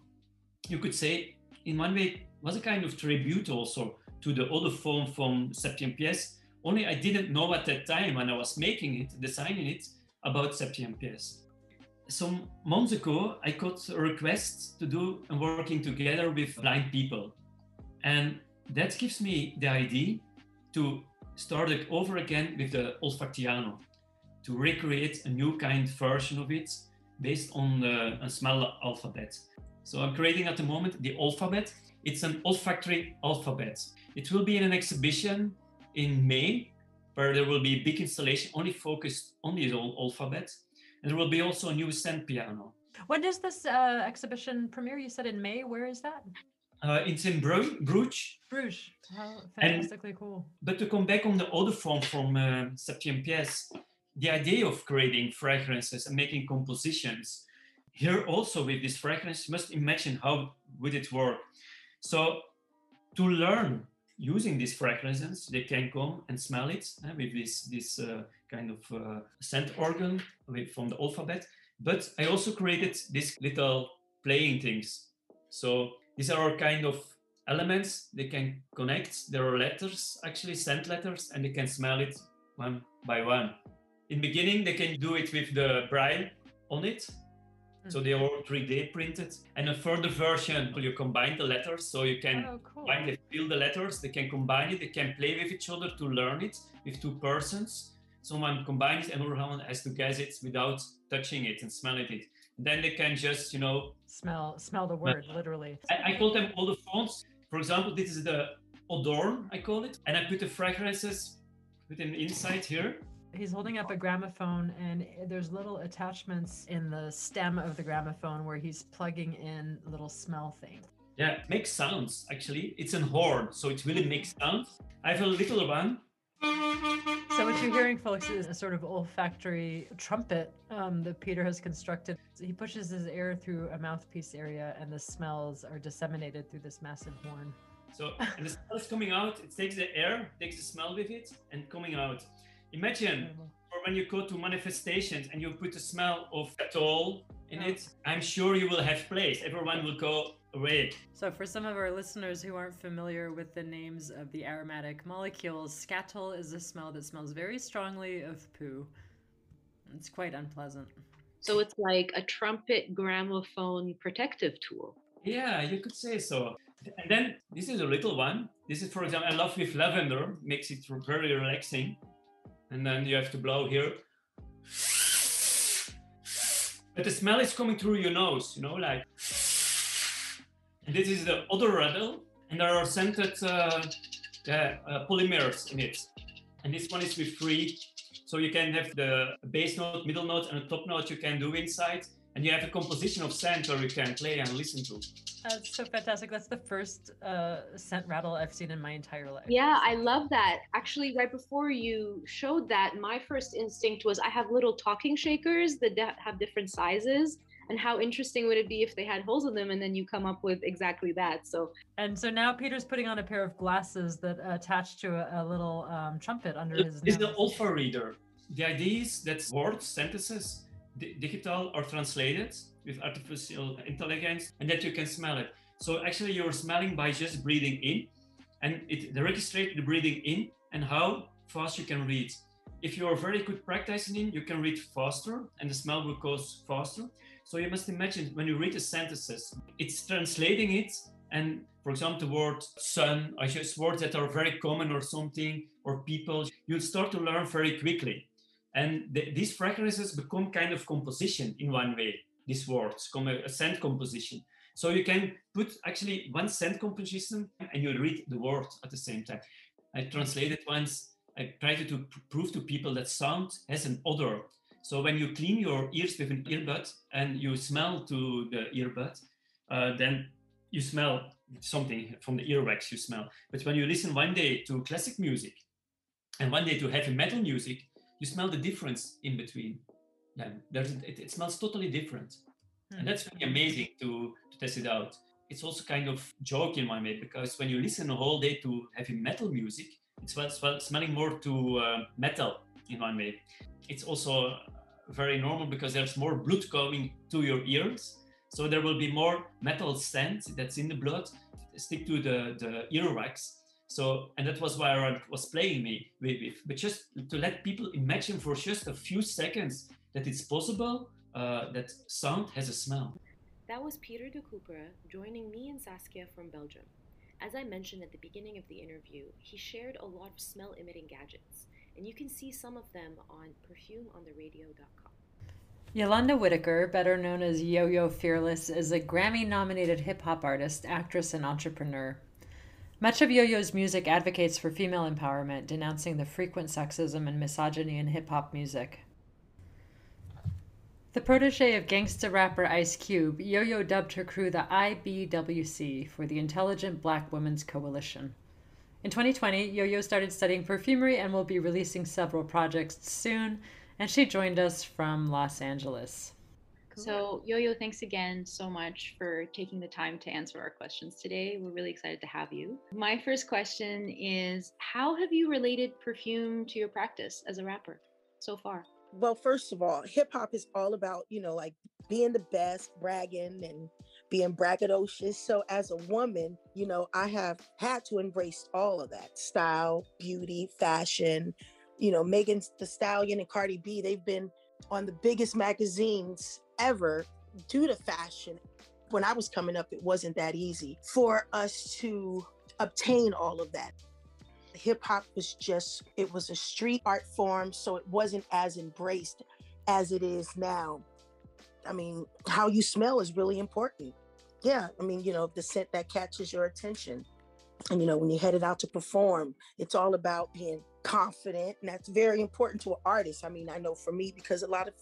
[0.68, 4.70] you could say, in one way, was a kind of tribute also to the other
[4.70, 6.36] form from Septimus Piesse.
[6.64, 9.86] Only I didn't know at that time when I was making it, designing it,
[10.24, 11.45] about Septimus Piesse.
[12.08, 17.32] Some months ago, I got a request to do a working together with blind people.
[18.04, 18.38] And
[18.70, 20.18] that gives me the idea
[20.74, 21.02] to
[21.34, 23.78] start it over again with the olfactiano,
[24.44, 26.70] to recreate a new kind version of it
[27.20, 29.36] based on the, a smell alphabet.
[29.82, 31.74] So I'm creating at the moment the alphabet.
[32.04, 33.84] It's an olfactory alphabet.
[34.14, 35.54] It will be in an exhibition
[35.96, 36.70] in May
[37.14, 40.54] where there will be a big installation only focused on the alphabet.
[41.06, 42.72] There will be also a new scent piano.
[43.06, 44.98] When does this uh, exhibition premiere?
[44.98, 45.62] You said in May.
[45.62, 46.24] Where is that?
[46.82, 48.38] Uh, it's in Bru- Bruges.
[48.50, 48.90] Bruges.
[49.16, 50.46] How fantastically and, cool.
[50.62, 53.72] But to come back on the other form from uh, Septimus Piesse,
[54.16, 57.44] the idea of creating fragrances and making compositions,
[57.92, 61.38] here also with this fragrance, you must imagine how would it work.
[62.00, 62.40] So
[63.14, 63.86] to learn
[64.18, 68.70] using these fragrances, they can come and smell it uh, with this this uh, kind
[68.70, 71.46] of uh, scent organ with, from the alphabet.
[71.80, 73.90] But I also created these little
[74.24, 75.08] playing things.
[75.50, 77.04] So these are kind of
[77.48, 79.30] elements they can connect.
[79.30, 82.20] There are letters, actually scent letters, and they can smell it
[82.56, 83.54] one by one.
[84.08, 86.28] In beginning, they can do it with the braille
[86.70, 87.08] on it.
[87.86, 87.92] Mm.
[87.92, 89.36] So they are 3D printed.
[89.56, 92.86] And a further version, you combine the letters so you can oh, cool.
[92.86, 96.04] they feel the letters, they can combine it, they can play with each other to
[96.04, 97.92] learn it with two persons.
[98.22, 102.06] Someone combines it and another one has to guess it without touching it and smelling
[102.10, 102.24] it.
[102.58, 105.78] And then they can just, you know, smell smell the word literally.
[105.90, 107.24] I, I call them all the fonts.
[107.50, 108.48] For example, this is the
[108.90, 111.36] Odorn, I call it, and I put the fragrances
[111.88, 112.96] within inside here.
[113.36, 118.46] He's holding up a gramophone, and there's little attachments in the stem of the gramophone
[118.46, 120.86] where he's plugging in little smell things.
[121.18, 122.74] Yeah, it makes sounds actually.
[122.78, 124.68] It's a horn, so it really makes sounds.
[125.04, 125.98] I have a little one.
[126.42, 131.60] So what you're hearing, folks, is a sort of olfactory trumpet um, that Peter has
[131.60, 132.16] constructed.
[132.40, 136.80] He pushes his air through a mouthpiece area, and the smells are disseminated through this
[136.80, 137.52] massive horn.
[137.92, 139.40] So, and the smell is coming out.
[139.40, 142.24] It takes the air, takes the smell with it, and coming out.
[142.76, 143.30] Imagine,
[143.72, 147.68] or when you go to manifestations and you put the smell of all in oh.
[147.68, 149.40] it, I'm sure you will have place.
[149.42, 150.92] Everyone will go away.
[151.14, 155.06] So, for some of our listeners who aren't familiar with the names of the aromatic
[155.06, 158.86] molecules, skatole is a smell that smells very strongly of poo.
[159.94, 160.88] It's quite unpleasant.
[161.40, 164.96] So, it's like a trumpet gramophone protective tool.
[165.24, 166.56] Yeah, you could say so.
[166.98, 168.50] And then this is a little one.
[168.68, 171.96] This is, for example, I love with lavender, makes it very relaxing.
[172.70, 173.92] And then you have to blow here.
[176.94, 179.04] But the smell is coming through your nose, you know, like.
[180.86, 183.82] And this is the rattle, and there are scented uh,
[184.48, 185.98] uh, polymers in it.
[186.64, 187.78] And this one is with three,
[188.24, 191.38] so you can have the bass note, middle note, and the top note you can
[191.38, 194.84] do inside and you have a composition of scent where you can play and listen
[194.84, 195.00] to.
[195.42, 196.30] That's so fantastic.
[196.30, 199.46] That's the first uh, scent rattle I've seen in my entire life.
[199.48, 200.58] Yeah, I love that.
[200.74, 205.76] Actually, right before you showed that, my first instinct was I have little talking shakers
[205.76, 207.38] that have different sizes.
[207.70, 210.06] And how interesting would it be if they had holes in them and then you
[210.06, 211.48] come up with exactly that?
[211.48, 215.42] So, and so now Peter's putting on a pair of glasses that attach to a,
[215.42, 217.02] a little um, trumpet under his.
[217.04, 218.14] It's the Olfa reader.
[218.50, 220.65] The idea is that words, sentences,
[220.98, 222.54] digital or translated
[222.84, 225.48] with artificial intelligence and that you can smell it.
[225.80, 228.06] So actually you're smelling by just breathing in
[228.62, 232.32] and it registers the breathing in and how fast you can read.
[232.82, 236.38] If you are very good practicing, you can read faster and the smell will go
[236.66, 237.04] faster.
[237.44, 240.92] So you must imagine when you read the sentences, it's translating it
[241.30, 245.68] and for example, the word sun, I just words that are very common or something,
[245.84, 248.28] or people, you start to learn very quickly.
[248.76, 252.14] And the, these fragrances become kind of composition in one way.
[252.46, 254.42] These words come a, a scent composition.
[254.74, 258.96] So you can put actually one scent composition and you read the word at the
[258.96, 259.40] same time.
[259.94, 264.42] I translated once, I tried to prove to people that sound has an odor.
[264.82, 269.18] So when you clean your ears with an earbud and you smell to the earbud,
[269.70, 270.28] uh, then
[270.70, 273.30] you smell something from the earwax you smell.
[273.50, 275.54] But when you listen one day to classic music
[276.38, 277.82] and one day to heavy metal music,
[278.20, 279.78] you smell the difference in between
[280.36, 280.62] them.
[280.70, 282.36] There's, it, it smells totally different.
[282.92, 282.98] Hmm.
[282.98, 285.16] And that's really amazing to, to test it out.
[285.48, 288.54] It's also kind of joke in my way because when you listen a whole day
[288.62, 289.86] to heavy metal music,
[290.22, 293.40] it's well, smelling more to uh, metal in my way.
[293.88, 294.56] It's also
[295.10, 298.16] very normal because there's more blood coming to your ears.
[298.48, 301.30] So there will be more metal scent that's in the blood
[301.76, 303.55] stick to the, the earwax.
[303.88, 307.90] So, and that was why I was playing me with, but just to let people
[307.94, 313.14] imagine for just a few seconds that it's possible uh, that sound has a smell.
[313.68, 316.84] That was Peter de Cupere joining me and Saskia from Belgium.
[317.40, 320.74] As I mentioned at the beginning of the interview, he shared a lot of smell
[320.80, 325.12] emitting gadgets, and you can see some of them on perfumeontheradio.com.
[325.92, 330.84] Yolanda Whitaker, better known as Yo Yo Fearless, is a Grammy nominated hip hop artist,
[330.86, 332.16] actress, and entrepreneur.
[332.98, 337.98] Much of Yo Yo's music advocates for female empowerment, denouncing the frequent sexism and misogyny
[337.98, 339.00] in hip hop music.
[341.12, 346.26] The protege of gangsta rapper Ice Cube, Yo Yo dubbed her crew the IBWC for
[346.26, 348.34] the Intelligent Black Women's Coalition.
[349.04, 353.60] In 2020, Yo Yo started studying perfumery and will be releasing several projects soon,
[353.98, 356.32] and she joined us from Los Angeles.
[356.96, 361.16] So, Yo Yo, thanks again so much for taking the time to answer our questions
[361.16, 361.58] today.
[361.60, 362.78] We're really excited to have you.
[362.90, 368.00] My first question is How have you related perfume to your practice as a rapper
[368.40, 368.84] so far?
[369.12, 371.74] well, first of all, hip hop is all about, you know, like
[372.08, 373.88] being the best, bragging and
[374.30, 375.34] being braggadocious.
[375.34, 380.04] So as a woman, you know, I have had to embrace all of that style,
[380.18, 381.54] beauty, fashion.
[381.98, 384.50] You know, Megan Thee Stallion and Cardi B, they've been
[384.90, 387.24] on the biggest magazines ever
[387.68, 388.58] due to fashion.
[389.10, 392.44] When I was coming up, it wasn't that easy for us to
[392.80, 393.92] obtain all of that
[394.76, 397.72] hip hop was just, it was a street art form.
[397.72, 399.42] So it wasn't as embraced
[399.88, 401.00] as it is now.
[401.88, 404.14] I mean, how you smell is really important.
[404.62, 404.88] Yeah.
[405.00, 407.24] I mean, you know, the scent that catches your attention.
[407.90, 411.76] And, you know, when you're headed out to perform, it's all about being confident.
[411.80, 413.44] And that's very important to an artist.
[413.44, 414.94] I mean, I know for me, because a lot of,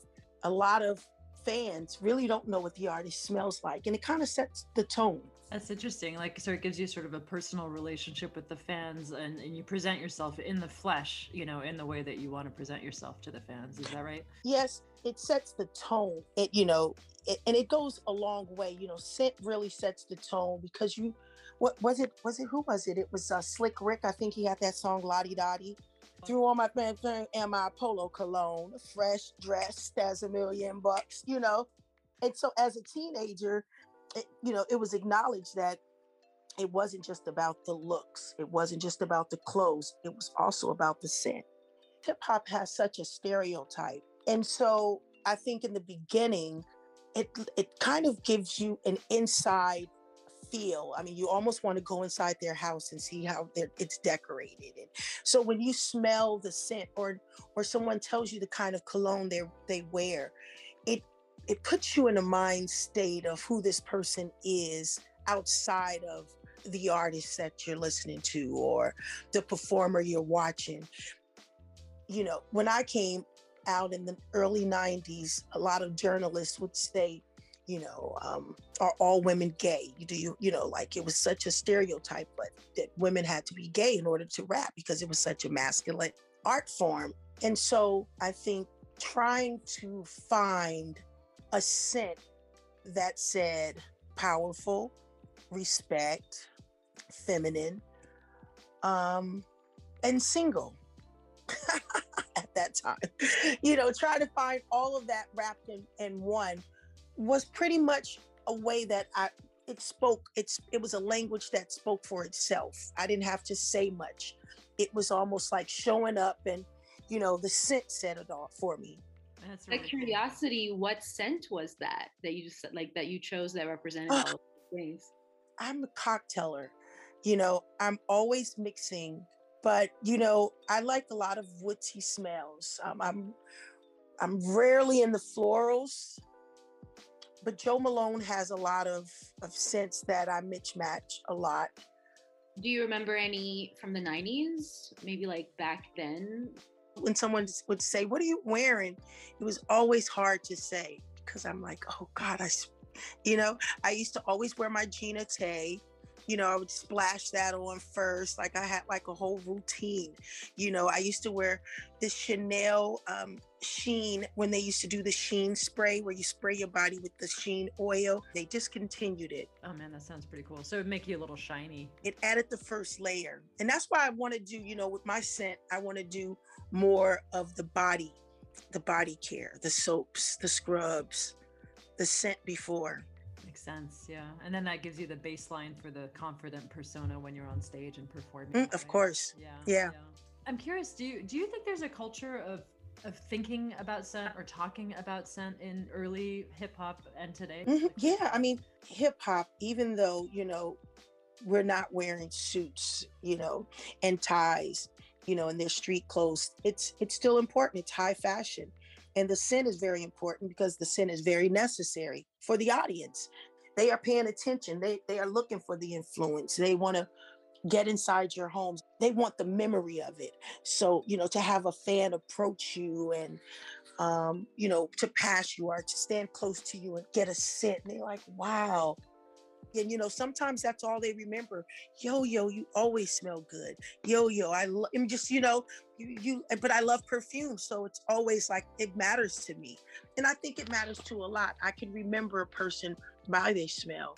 [0.42, 1.04] a lot of
[1.44, 3.86] fans really don't know what the artist smells like.
[3.86, 5.20] And it kind of sets the tone.
[5.50, 6.16] That's interesting.
[6.16, 9.56] Like, so it gives you sort of a personal relationship with the fans and, and
[9.56, 12.50] you present yourself in the flesh, you know, in the way that you want to
[12.50, 13.78] present yourself to the fans.
[13.78, 14.24] Is that right?
[14.42, 14.82] Yes.
[15.04, 16.22] It sets the tone.
[16.36, 16.94] It, you know,
[17.26, 18.76] it, and it goes a long way.
[18.80, 21.14] You know, scent really sets the tone because you,
[21.58, 22.12] what was it?
[22.24, 22.98] Was it, who was it?
[22.98, 24.00] It was uh, Slick Rick.
[24.04, 25.76] I think he had that song, La Di Da Di.
[26.26, 31.40] Threw on my pants and my polo cologne, fresh dressed as a million bucks, you
[31.40, 31.66] know.
[32.22, 33.64] And so as a teenager,
[34.16, 35.78] it, you know, it was acknowledged that
[36.58, 40.70] it wasn't just about the looks, it wasn't just about the clothes, it was also
[40.70, 41.44] about the scent.
[42.06, 44.02] Hip hop has such a stereotype.
[44.26, 46.64] And so I think in the beginning,
[47.14, 49.88] it it kind of gives you an inside
[50.54, 50.92] feel.
[50.96, 54.72] I mean, you almost want to go inside their house and see how it's decorated.
[54.76, 54.86] And
[55.24, 57.18] so when you smell the scent, or
[57.56, 60.32] or someone tells you the kind of cologne they they wear,
[60.86, 61.02] it
[61.48, 66.28] it puts you in a mind state of who this person is outside of
[66.66, 68.94] the artist that you're listening to or
[69.32, 70.86] the performer you're watching.
[72.08, 73.24] You know, when I came
[73.66, 77.22] out in the early 90s, a lot of journalists would say,
[77.66, 79.92] you know, um, are all women gay?
[80.06, 83.54] Do you, you know, like it was such a stereotype, but that women had to
[83.54, 86.10] be gay in order to rap because it was such a masculine
[86.44, 87.14] art form.
[87.42, 88.68] And so I think
[89.00, 91.00] trying to find
[91.52, 92.18] a scent
[92.86, 93.76] that said
[94.16, 94.92] powerful,
[95.50, 96.48] respect,
[97.10, 97.80] feminine,
[98.82, 99.42] um,
[100.02, 100.74] and single
[102.36, 102.98] at that time.
[103.62, 106.62] You know, trying to find all of that wrapped in, in one
[107.16, 109.28] was pretty much a way that I
[109.66, 112.92] it spoke it's it was a language that spoke for itself.
[112.96, 114.36] I didn't have to say much.
[114.78, 116.64] It was almost like showing up and
[117.08, 118.98] you know the scent said it all for me.
[119.48, 120.78] That's really curiosity, cool.
[120.78, 124.40] what scent was that that you just like that you chose that represented all of
[124.74, 125.12] things?
[125.58, 126.68] I'm a cocktailer.
[127.24, 129.24] You know, I'm always mixing,
[129.62, 132.80] but you know, I like a lot of woodsy smells.
[132.82, 133.34] Um, I'm
[134.20, 136.18] I'm rarely in the florals,
[137.44, 139.10] but Jo Malone has a lot of
[139.42, 141.68] of scents that I mismatch a lot.
[142.60, 144.92] Do you remember any from the 90s?
[145.04, 146.50] Maybe like back then?
[146.96, 148.96] When someone would say, What are you wearing?
[149.40, 152.48] It was always hard to say because I'm like, Oh God, I,
[153.24, 155.80] you know, I used to always wear my Gina Tay
[156.26, 158.38] you know, I would splash that on first.
[158.38, 160.12] Like I had like a whole routine.
[160.56, 161.60] You know, I used to wear
[162.00, 166.54] this Chanel um, Sheen when they used to do the Sheen spray where you spray
[166.54, 168.22] your body with the Sheen oil.
[168.34, 169.48] They discontinued it.
[169.64, 170.64] Oh man, that sounds pretty cool.
[170.64, 171.90] So it make you a little shiny.
[172.02, 173.42] It added the first layer.
[173.60, 176.04] And that's why I want to do, you know, with my scent, I want to
[176.04, 176.36] do
[176.70, 178.12] more of the body,
[178.72, 181.36] the body care, the soaps, the scrubs,
[181.98, 183.04] the scent before
[183.64, 184.06] sense.
[184.08, 184.24] Yeah.
[184.44, 187.98] And then that gives you the baseline for the confident persona when you're on stage
[187.98, 188.52] and performing.
[188.52, 189.34] Mm, of course.
[189.40, 189.74] Yeah, yeah.
[189.74, 189.90] Yeah.
[190.46, 192.64] I'm curious, do you do you think there's a culture of
[193.04, 197.64] of thinking about scent or talking about scent in early hip hop and today?
[197.66, 197.86] Mm-hmm.
[197.96, 200.76] Yeah, I mean, hip hop, even though, you know,
[201.44, 203.66] we're not wearing suits, you know,
[204.02, 204.88] and ties,
[205.26, 207.80] you know, and their street clothes, it's it's still important.
[207.80, 208.70] It's high fashion.
[209.16, 213.28] And the scent is very important because the scent is very necessary for the audience
[213.76, 214.80] they are paying attention.
[214.80, 216.56] They they are looking for the influence.
[216.56, 217.08] They want to
[217.68, 218.82] get inside your homes.
[219.00, 220.32] They want the memory of it.
[220.64, 223.40] So, you know, to have a fan approach you and
[223.98, 227.34] um, you know, to pass you or to stand close to you and get a
[227.34, 227.78] scent.
[227.84, 228.96] And they're like, wow,
[229.76, 231.64] and you know, sometimes that's all they remember.
[231.98, 233.76] Yo, yo, you always smell good.
[234.04, 235.64] Yo, yo, I love just, you know,
[235.98, 237.58] you, you, but I love perfume.
[237.58, 239.78] So it's always like it matters to me.
[240.16, 241.56] And I think it matters to a lot.
[241.62, 242.96] I can remember a person
[243.28, 244.16] by their smell.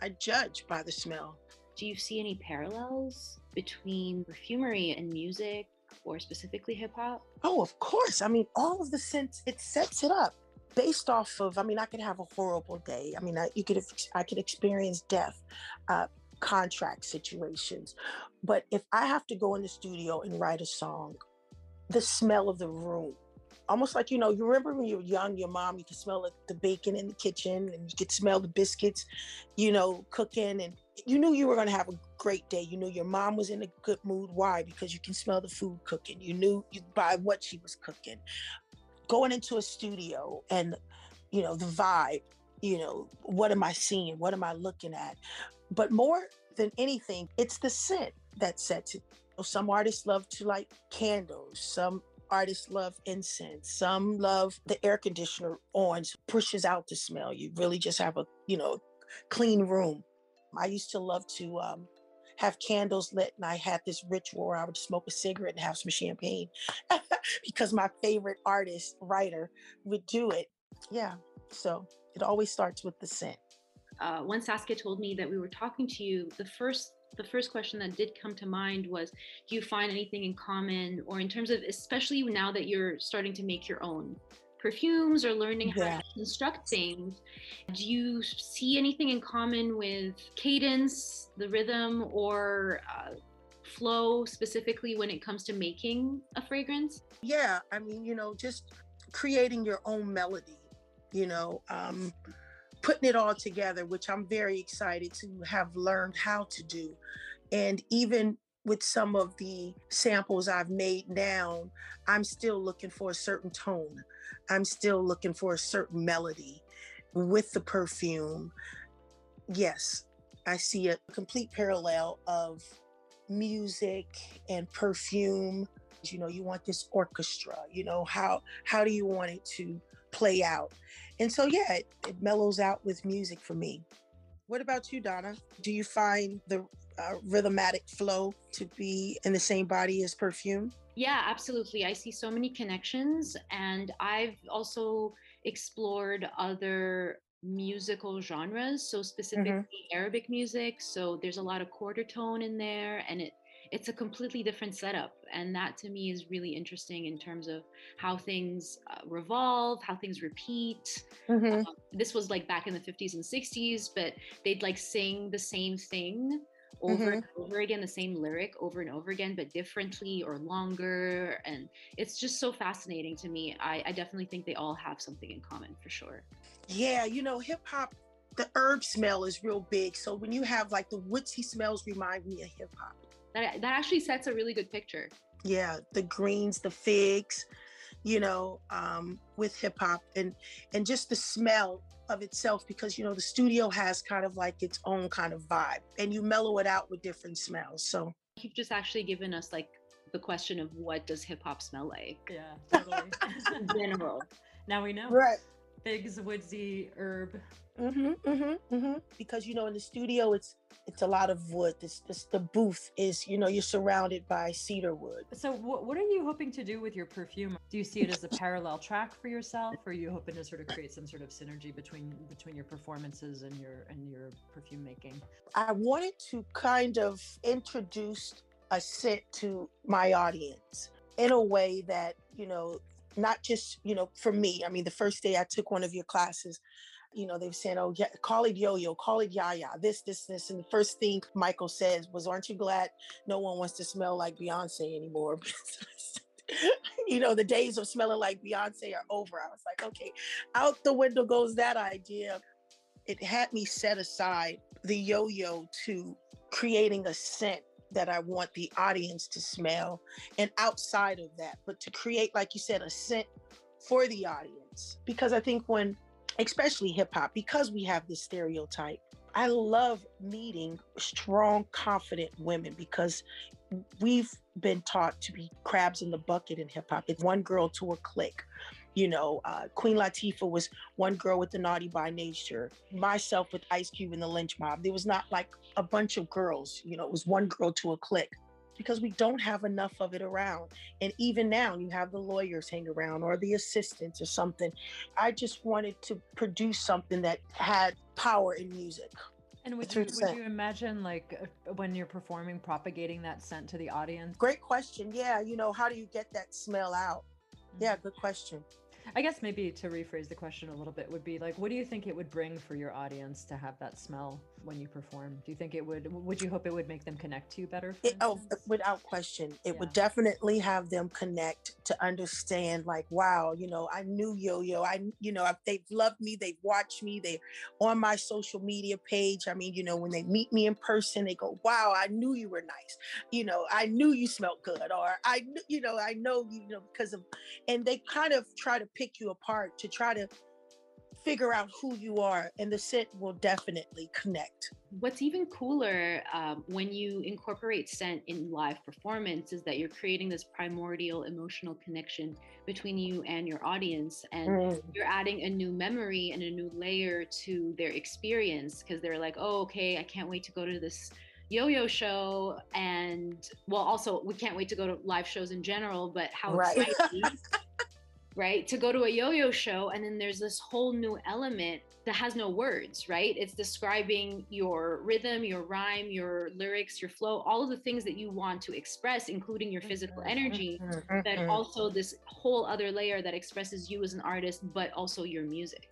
[0.00, 1.36] I judge by the smell.
[1.76, 5.66] Do you see any parallels between perfumery and music
[6.04, 7.22] or specifically hip hop?
[7.42, 8.20] Oh, of course.
[8.22, 10.34] I mean, all of the scents, it sets it up
[10.78, 13.12] based off of i mean i could have a horrible day.
[13.18, 13.82] I mean I, you could
[14.14, 15.42] i could experience death
[15.88, 16.06] uh,
[16.38, 17.96] contract situations.
[18.44, 21.16] But if i have to go in the studio and write a song
[21.90, 23.14] the smell of the room
[23.68, 26.20] almost like you know you remember when you were young your mom you could smell
[26.46, 29.04] the bacon in the kitchen and you could smell the biscuits
[29.56, 30.74] you know cooking and
[31.06, 32.62] you knew you were going to have a great day.
[32.62, 34.30] You knew your mom was in a good mood.
[34.34, 34.62] Why?
[34.62, 36.20] Because you can smell the food cooking.
[36.20, 36.64] You knew
[36.94, 38.18] by what she was cooking
[39.08, 40.74] going into a studio and
[41.30, 42.22] you know the vibe
[42.60, 44.18] you know what am i seeing?
[44.18, 45.16] What am i looking at?
[45.70, 49.02] But more than anything it's the scent that sets it.
[49.42, 51.60] Some artists love to light candles.
[51.60, 53.70] Some artists love incense.
[53.70, 57.32] Some love the air conditioner on pushes out the smell.
[57.32, 58.80] You really just have a you know
[59.28, 60.02] clean room.
[60.56, 61.86] I used to love to um,
[62.38, 65.60] have candles lit and I had this ritual where I would smoke a cigarette and
[65.60, 66.48] have some champagne
[67.44, 69.50] because my favorite artist, writer
[69.84, 70.46] would do it.
[70.90, 71.14] Yeah.
[71.50, 71.84] So
[72.14, 73.36] it always starts with the scent.
[74.00, 77.50] Uh, when Saskia told me that we were talking to you, the first the first
[77.50, 79.10] question that did come to mind was
[79.48, 83.32] do you find anything in common or in terms of especially now that you're starting
[83.32, 84.14] to make your own
[84.58, 87.20] perfumes or learning how to construct things.
[87.72, 93.14] Do you see anything in common with cadence, the rhythm, or uh,
[93.62, 97.02] flow specifically when it comes to making a fragrance?
[97.22, 98.72] Yeah, I mean, you know, just
[99.12, 100.58] creating your own melody,
[101.12, 102.12] you know, um,
[102.82, 106.96] putting it all together, which I'm very excited to have learned how to do.
[107.52, 111.70] And even with some of the samples I've made now,
[112.06, 114.04] I'm still looking for a certain tone.
[114.50, 116.62] I'm still looking for a certain melody
[117.14, 118.52] with the perfume.
[119.52, 120.04] Yes,
[120.46, 122.62] I see a complete parallel of
[123.28, 124.06] music
[124.48, 125.68] and perfume.
[126.02, 129.80] You know, you want this orchestra, you know, how how do you want it to
[130.12, 130.72] play out?
[131.20, 133.82] And so yeah, it, it mellows out with music for me.
[134.46, 135.34] What about you, Dana?
[135.62, 136.60] Do you find the
[136.98, 140.72] uh, rhythmatic flow to be in the same body as perfume?
[140.98, 141.84] Yeah, absolutely.
[141.84, 149.96] I see so many connections, and I've also explored other musical genres so specifically mm-hmm.
[149.96, 153.32] arabic music so there's a lot of quarter tone in there and it
[153.70, 157.62] it's a completely different setup and that to me is really interesting in terms of
[157.96, 161.60] how things uh, revolve how things repeat mm-hmm.
[161.60, 165.38] um, this was like back in the 50s and 60s but they'd like sing the
[165.38, 166.40] same thing
[166.80, 167.12] over mm-hmm.
[167.12, 171.68] and over again the same lyric over and over again but differently or longer and
[171.96, 173.56] it's just so fascinating to me.
[173.60, 176.22] I, I definitely think they all have something in common for sure.
[176.68, 177.94] Yeah you know hip hop
[178.36, 182.24] the herb smell is real big so when you have like the woodsy smells remind
[182.26, 182.94] me of hip hop.
[183.34, 185.08] That, that actually sets a really good picture.
[185.44, 187.46] Yeah the greens the figs
[188.04, 190.34] you know, um, with hip hop and
[190.74, 194.62] and just the smell of itself because you know the studio has kind of like
[194.62, 197.84] its own kind of vibe and you mellow it out with different smells.
[197.84, 199.68] So you've just actually given us like
[200.12, 202.18] the question of what does hip hop smell like?
[202.30, 203.10] Yeah, totally.
[203.56, 204.22] in general.
[204.68, 205.08] Now we know.
[205.10, 205.38] right.
[205.84, 207.40] Figs, woodsy, herb.
[207.80, 208.92] Mm-hmm, mm-hmm, mm-hmm.
[209.16, 210.56] Because you know, in the studio, it's
[210.86, 211.74] it's a lot of wood.
[211.80, 215.24] This, this the booth is, you know, you're surrounded by cedar wood.
[215.32, 217.56] So, what what are you hoping to do with your perfume?
[217.70, 220.44] Do you see it as a parallel track for yourself, or are you hoping to
[220.44, 224.30] sort of create some sort of synergy between between your performances and your and your
[224.52, 225.20] perfume making?
[225.54, 228.34] I wanted to kind of introduce
[228.70, 232.80] a scent to my audience in a way that you know
[233.16, 235.92] not just you know for me i mean the first day i took one of
[235.92, 236.60] your classes
[237.12, 240.24] you know, they were saying, oh, yeah, call it yo-yo, call it yaya, this, this,
[240.24, 240.50] this.
[240.50, 242.90] And the first thing Michael says was, aren't you glad
[243.26, 245.38] no one wants to smell like Beyonce anymore?
[247.08, 249.40] you know, the days of smelling like Beyonce are over.
[249.40, 250.12] I was like, okay,
[250.54, 252.40] out the window goes that idea.
[253.06, 256.16] It had me set aside the yo-yo to
[256.50, 260.00] creating a scent that I want the audience to smell.
[260.36, 263.26] And outside of that, but to create, like you said, a scent
[263.88, 264.98] for the audience.
[265.04, 265.96] Because I think when
[266.38, 269.00] especially hip hop, because we have this stereotype.
[269.34, 273.22] I love meeting strong, confident women because
[274.00, 274.30] we've
[274.60, 277.04] been taught to be crabs in the bucket in hip hop.
[277.06, 278.42] It's one girl to a clique.
[278.94, 282.70] You know, uh, Queen Latifah was one girl with the naughty by nature.
[282.92, 284.82] Myself with Ice Cube and the Lench Mob.
[284.82, 286.82] There was not like a bunch of girls.
[286.84, 288.32] You know, it was one girl to a clique
[288.78, 290.70] because we don't have enough of it around.
[291.02, 294.72] And even now, you have the lawyers hang around or the assistants or something.
[295.18, 299.10] I just wanted to produce something that had power in music.
[299.64, 303.76] And would you, would you imagine, like, uh, when you're performing, propagating that scent to
[303.76, 304.34] the audience?
[304.38, 305.10] Great question.
[305.12, 305.40] Yeah.
[305.40, 307.24] You know, how do you get that smell out?
[307.78, 308.04] Yeah, mm-hmm.
[308.04, 308.64] good question.
[309.16, 311.74] I guess maybe to rephrase the question a little bit would be like, what do
[311.74, 315.42] you think it would bring for your audience to have that smell when you perform?
[315.44, 316.12] Do you think it would?
[316.12, 317.96] Would you hope it would make them connect to you better?
[318.02, 319.78] It, oh, without question, it yeah.
[319.78, 322.86] would definitely have them connect to understand.
[322.86, 324.82] Like, wow, you know, I knew Yo Yo.
[324.82, 326.36] I, you know, they've loved me.
[326.40, 327.20] They've watched me.
[327.22, 327.38] They're
[327.80, 329.48] on my social media page.
[329.48, 332.34] I mean, you know, when they meet me in person, they go, "Wow, I knew
[332.34, 332.98] you were nice.
[333.30, 336.82] You know, I knew you smelled good, or I, you know, I know you know
[336.92, 337.22] because of,"
[337.66, 340.28] and they kind of try to pick you apart to try to
[341.28, 344.70] figure out who you are and the scent will definitely connect
[345.00, 350.30] what's even cooler um, when you incorporate scent in live performance is that you're creating
[350.30, 354.82] this primordial emotional connection between you and your audience and mm.
[354.94, 359.34] you're adding a new memory and a new layer to their experience because they're like
[359.36, 361.10] oh okay i can't wait to go to this
[361.50, 366.08] yo-yo show and well also we can't wait to go to live shows in general
[366.08, 366.78] but how right.
[366.78, 367.22] exciting
[368.38, 368.68] right?
[368.68, 372.14] To go to a yo yo show, and then there's this whole new element that
[372.14, 373.34] has no words, right?
[373.36, 378.16] It's describing your rhythm, your rhyme, your lyrics, your flow, all of the things that
[378.16, 381.50] you want to express, including your physical mm-hmm, energy, mm-hmm, but mm-hmm.
[381.50, 385.90] also this whole other layer that expresses you as an artist, but also your music.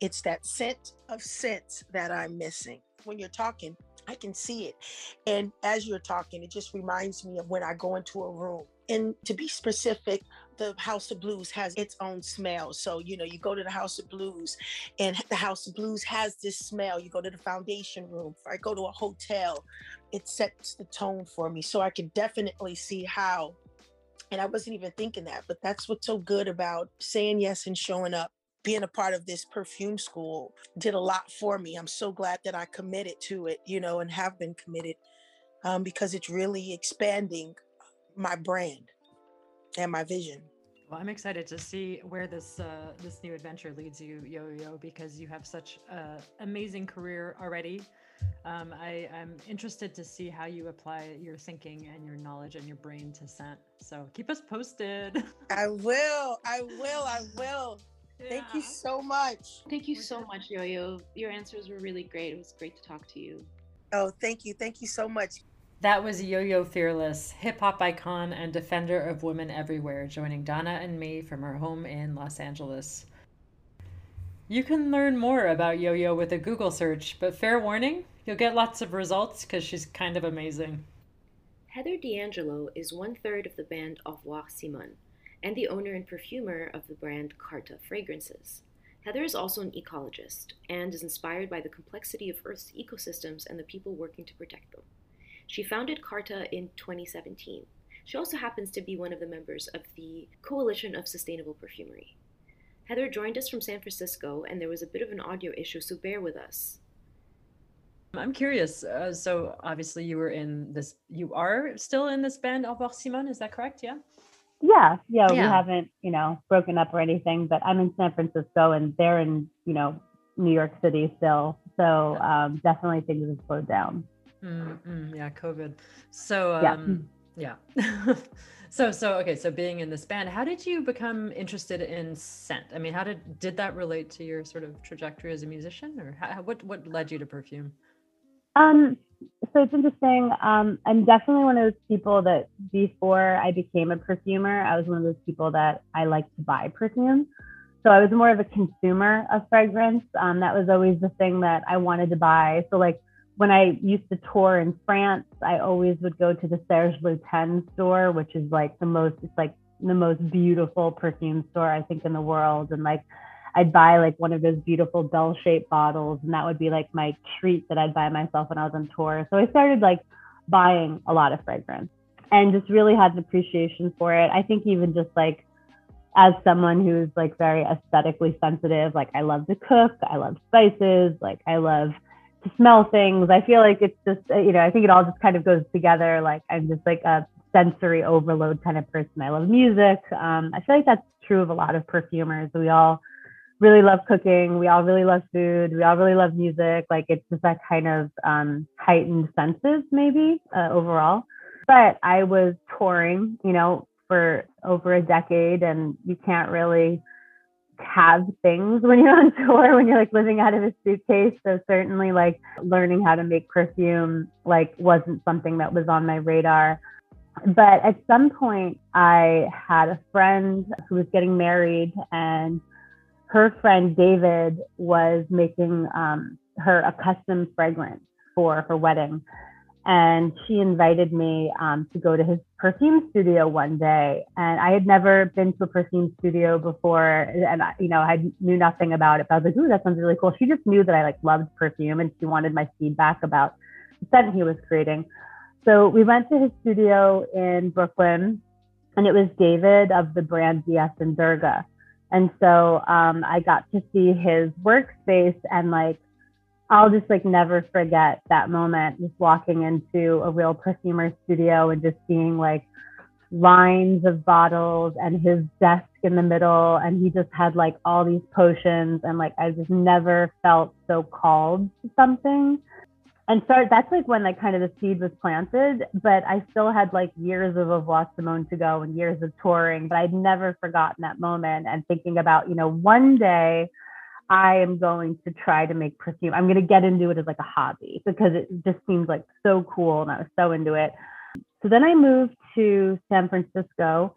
[0.00, 2.80] It's that scent of sense that I'm missing.
[3.04, 3.76] When you're talking,
[4.08, 4.74] I can see it.
[5.28, 8.64] And as you're talking, it just reminds me of when I go into a room.
[8.88, 10.22] And to be specific,
[10.58, 12.72] the House of Blues has its own smell.
[12.72, 14.56] So, you know, you go to the House of Blues
[14.98, 17.00] and the House of Blues has this smell.
[17.00, 19.64] You go to the foundation room, if I go to a hotel,
[20.12, 21.62] it sets the tone for me.
[21.62, 23.54] So I can definitely see how,
[24.30, 27.76] and I wasn't even thinking that, but that's what's so good about saying yes and
[27.76, 28.30] showing up.
[28.62, 31.76] Being a part of this perfume school did a lot for me.
[31.76, 34.96] I'm so glad that I committed to it, you know, and have been committed
[35.62, 37.54] um, because it's really expanding
[38.16, 38.90] my brand
[39.76, 40.42] and my vision.
[40.88, 44.78] Well, I'm excited to see where this uh, this new adventure leads you, Yo Yo,
[44.78, 47.82] because you have such an amazing career already.
[48.44, 52.64] Um, I, am interested to see how you apply your thinking and your knowledge and
[52.64, 53.58] your brain to scent.
[53.80, 55.24] So keep us posted.
[55.50, 56.38] I will.
[56.44, 57.02] I will.
[57.02, 57.80] I will.
[58.20, 58.28] Yeah.
[58.28, 59.64] Thank you so much.
[59.68, 61.00] Thank you so much, Yo Yo.
[61.16, 62.32] Your answers were really great.
[62.32, 63.44] It was great to talk to you.
[63.92, 64.54] Oh, thank you.
[64.54, 65.42] Thank you so much.
[65.82, 70.80] That was Yo Yo Fearless, hip hop icon and defender of women everywhere, joining Dana
[70.82, 73.04] and me from her home in Los Angeles.
[74.48, 78.36] You can learn more about Yo Yo with a Google search, but fair warning, you'll
[78.36, 80.82] get lots of results because she's kind of amazing.
[81.66, 84.96] Heather D'Angelo is one third of the band Au revoir Simone
[85.42, 88.62] and the owner and perfumer of the brand Carta Fragrances.
[89.04, 93.58] Heather is also an ecologist and is inspired by the complexity of Earth's ecosystems and
[93.58, 94.80] the people working to protect them.
[95.46, 97.64] She founded Carta in 2017
[98.04, 102.16] She also happens to be one of the members of the Coalition of Sustainable Perfumery.
[102.84, 105.80] Heather joined us from San Francisco, and there was a bit of an audio issue,
[105.80, 106.78] so bear with us.
[108.14, 108.84] I'm curious.
[108.84, 110.94] Uh, so obviously, you were in this.
[111.10, 113.28] You are still in this band, Au revoir Simone.
[113.28, 113.80] Is that correct?
[113.82, 113.98] Yeah.
[114.62, 118.72] Yeah, yeah, we haven't, you know, broken up or anything, but I'm in San Francisco
[118.72, 120.00] and they're in, you know,
[120.38, 121.58] New York City still.
[121.76, 124.04] So um, definitely things have slowed down.
[124.44, 125.14] Mm-hmm.
[125.14, 125.74] Yeah, COVID.
[126.10, 127.54] So um, yeah.
[127.76, 128.14] yeah.
[128.70, 129.36] so so okay.
[129.36, 132.66] So being in this band, how did you become interested in scent?
[132.74, 135.98] I mean, how did did that relate to your sort of trajectory as a musician,
[136.00, 137.72] or how, what what led you to perfume?
[138.54, 138.96] Um,
[139.52, 140.30] so it's interesting.
[140.42, 144.86] Um, I'm definitely one of those people that before I became a perfumer, I was
[144.86, 147.26] one of those people that I like to buy perfume.
[147.82, 150.02] So I was more of a consumer of fragrance.
[150.18, 152.64] Um, that was always the thing that I wanted to buy.
[152.70, 153.00] So like
[153.36, 157.70] when I used to tour in France, I always would go to the Serge Lutens
[157.74, 162.04] store, which is like the most, it's like the most beautiful perfume store I think
[162.04, 162.70] in the world.
[162.70, 163.02] And like
[163.54, 166.88] I'd buy like one of those beautiful bell shaped bottles, and that would be like
[166.92, 169.26] my treat that I'd buy myself when I was on tour.
[169.30, 170.00] So I started like
[170.48, 171.90] buying a lot of fragrance
[172.30, 174.30] and just really had an appreciation for it.
[174.30, 175.44] I think even just like
[176.16, 181.12] as someone who's like very aesthetically sensitive, like I love to cook, I love spices,
[181.20, 181.90] like I love
[182.56, 183.28] smell things.
[183.30, 185.62] I feel like it's just, you know, I think it all just kind of goes
[185.72, 186.20] together.
[186.20, 189.22] Like I'm just like a sensory overload kind of person.
[189.22, 190.00] I love music.
[190.12, 192.50] Um, I feel like that's true of a lot of perfumers.
[192.54, 193.00] We all
[193.60, 194.58] really love cooking.
[194.58, 195.74] We all really love food.
[195.74, 196.86] We all really love music.
[196.90, 201.24] Like it's just that kind of um, heightened senses, maybe uh, overall.
[201.66, 207.02] But I was touring, you know, for over a decade, and you can't really
[207.78, 211.58] have things when you're on tour when you're like living out of a suitcase so
[211.68, 216.80] certainly like learning how to make perfume like wasn't something that was on my radar
[217.46, 222.60] but at some point i had a friend who was getting married and
[223.26, 228.02] her friend David was making um, her a custom fragrance
[228.34, 229.22] for her wedding.
[229.88, 234.24] And she invited me um, to go to his perfume studio one day.
[234.36, 237.22] And I had never been to a perfume studio before.
[237.22, 239.26] And, I, you know, I knew nothing about it.
[239.28, 240.32] But I was like, ooh, that sounds really cool.
[240.38, 243.54] She just knew that I like loved perfume and she wanted my feedback about
[244.00, 245.04] the scent he was creating.
[245.64, 248.42] So we went to his studio in Brooklyn
[248.96, 250.90] and it was David of the brand D.S.
[250.98, 251.64] and Durga
[252.10, 255.98] and so um, I got to see his workspace and like,
[256.68, 261.82] I'll just like never forget that moment just walking into a real perfumer studio and
[261.82, 262.64] just seeing like
[263.30, 266.76] lines of bottles and his desk in the middle.
[266.76, 269.00] And he just had like all these potions.
[269.04, 272.60] And like, I just never felt so called to something
[273.28, 276.72] and so that's like when like kind of the seed was planted but i still
[276.72, 280.56] had like years of Au Simone to go and years of touring but i'd never
[280.60, 283.68] forgotten that moment and thinking about you know one day
[284.28, 286.34] i am going to try to make perfume.
[286.34, 289.24] I'm going to get into it as like a hobby because it just seems like
[289.44, 290.92] so cool and i was so into it.
[291.62, 294.14] So then i moved to san francisco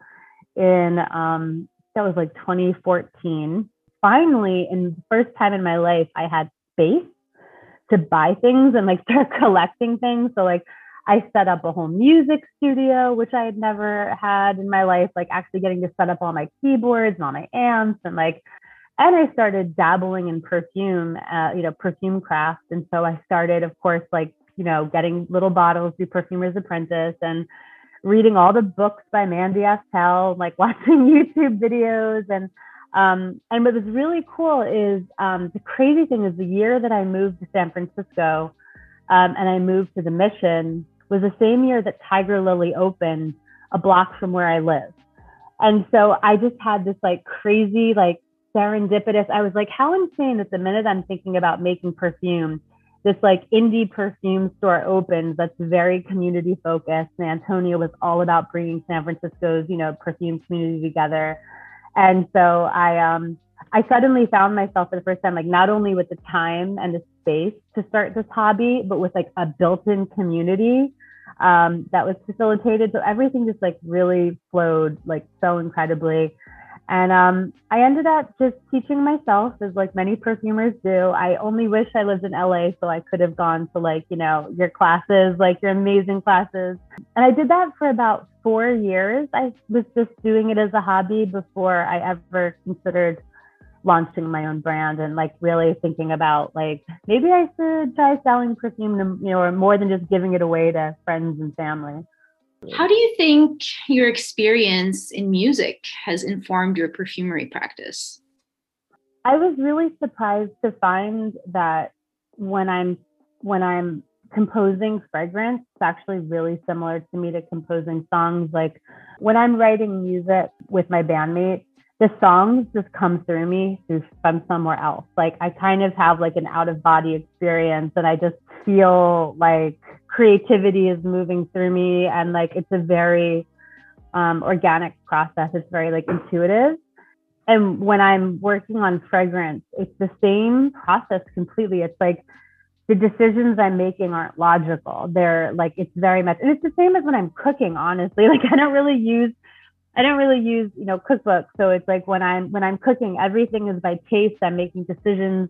[0.56, 3.68] in um that was like 2014
[4.00, 7.06] finally in the first time in my life i had space
[7.90, 10.30] to buy things and like start collecting things.
[10.34, 10.62] So like
[11.06, 15.10] I set up a whole music studio, which I had never had in my life,
[15.16, 18.42] like actually getting to set up all my keyboards and all my amps and like
[19.00, 22.64] and I started dabbling in perfume, uh, you know, perfume craft.
[22.70, 27.16] And so I started, of course, like, you know, getting little bottles through Perfumer's Apprentice
[27.22, 27.46] and
[28.02, 32.50] reading all the books by Mandy Aftel, like watching YouTube videos and
[32.92, 36.90] um, and what was really cool is um, the crazy thing is the year that
[36.90, 38.52] I moved to San Francisco
[39.08, 43.34] um, and I moved to the Mission was the same year that Tiger Lily opened
[43.72, 44.92] a block from where I live.
[45.60, 48.20] And so I just had this like crazy, like
[48.54, 49.28] serendipitous.
[49.30, 52.60] I was like, how insane that the minute I'm thinking about making perfume,
[53.04, 57.10] this like indie perfume store opens that's very community focused.
[57.18, 61.38] And Antonia was all about bringing San Francisco's, you know, perfume community together.
[61.96, 63.38] And so I um
[63.72, 66.94] I suddenly found myself for the first time like not only with the time and
[66.94, 70.92] the space to start this hobby, but with like a built-in community
[71.40, 72.90] um, that was facilitated.
[72.92, 76.34] So everything just like really flowed like so incredibly.
[76.90, 81.10] And um, I ended up just teaching myself, as like many perfumers do.
[81.10, 84.16] I only wish I lived in LA so I could have gone to like, you
[84.16, 86.78] know, your classes, like your amazing classes.
[87.14, 89.28] And I did that for about four years.
[89.32, 93.22] I was just doing it as a hobby before I ever considered
[93.84, 98.56] launching my own brand and like really thinking about like maybe I should try selling
[98.56, 102.04] perfume, to, you know, or more than just giving it away to friends and family.
[102.74, 108.20] How do you think your experience in music has informed your perfumery practice?
[109.24, 111.92] I was really surprised to find that
[112.36, 112.98] when I'm
[113.40, 114.02] when I'm
[114.32, 118.50] composing fragrance, it's actually really similar to me to composing songs.
[118.52, 118.80] Like
[119.18, 121.64] when I'm writing music with my bandmates,
[121.98, 123.80] the songs just come through me
[124.20, 125.04] from somewhere else.
[125.16, 129.34] Like I kind of have like an out of body experience and I just feel
[129.38, 133.46] like creativity is moving through me and like it's a very
[134.12, 135.50] um, organic process.
[135.54, 136.76] It's very like intuitive.
[137.46, 141.82] And when I'm working on fragrance, it's the same process completely.
[141.82, 142.24] It's like
[142.88, 145.08] the decisions I'm making aren't logical.
[145.12, 147.76] They're like it's very much, and it's the same as when I'm cooking.
[147.76, 149.32] Honestly, like I don't really use,
[149.96, 151.46] I don't really use you know cookbooks.
[151.56, 154.36] So it's like when I'm when I'm cooking, everything is by taste.
[154.42, 155.48] I'm making decisions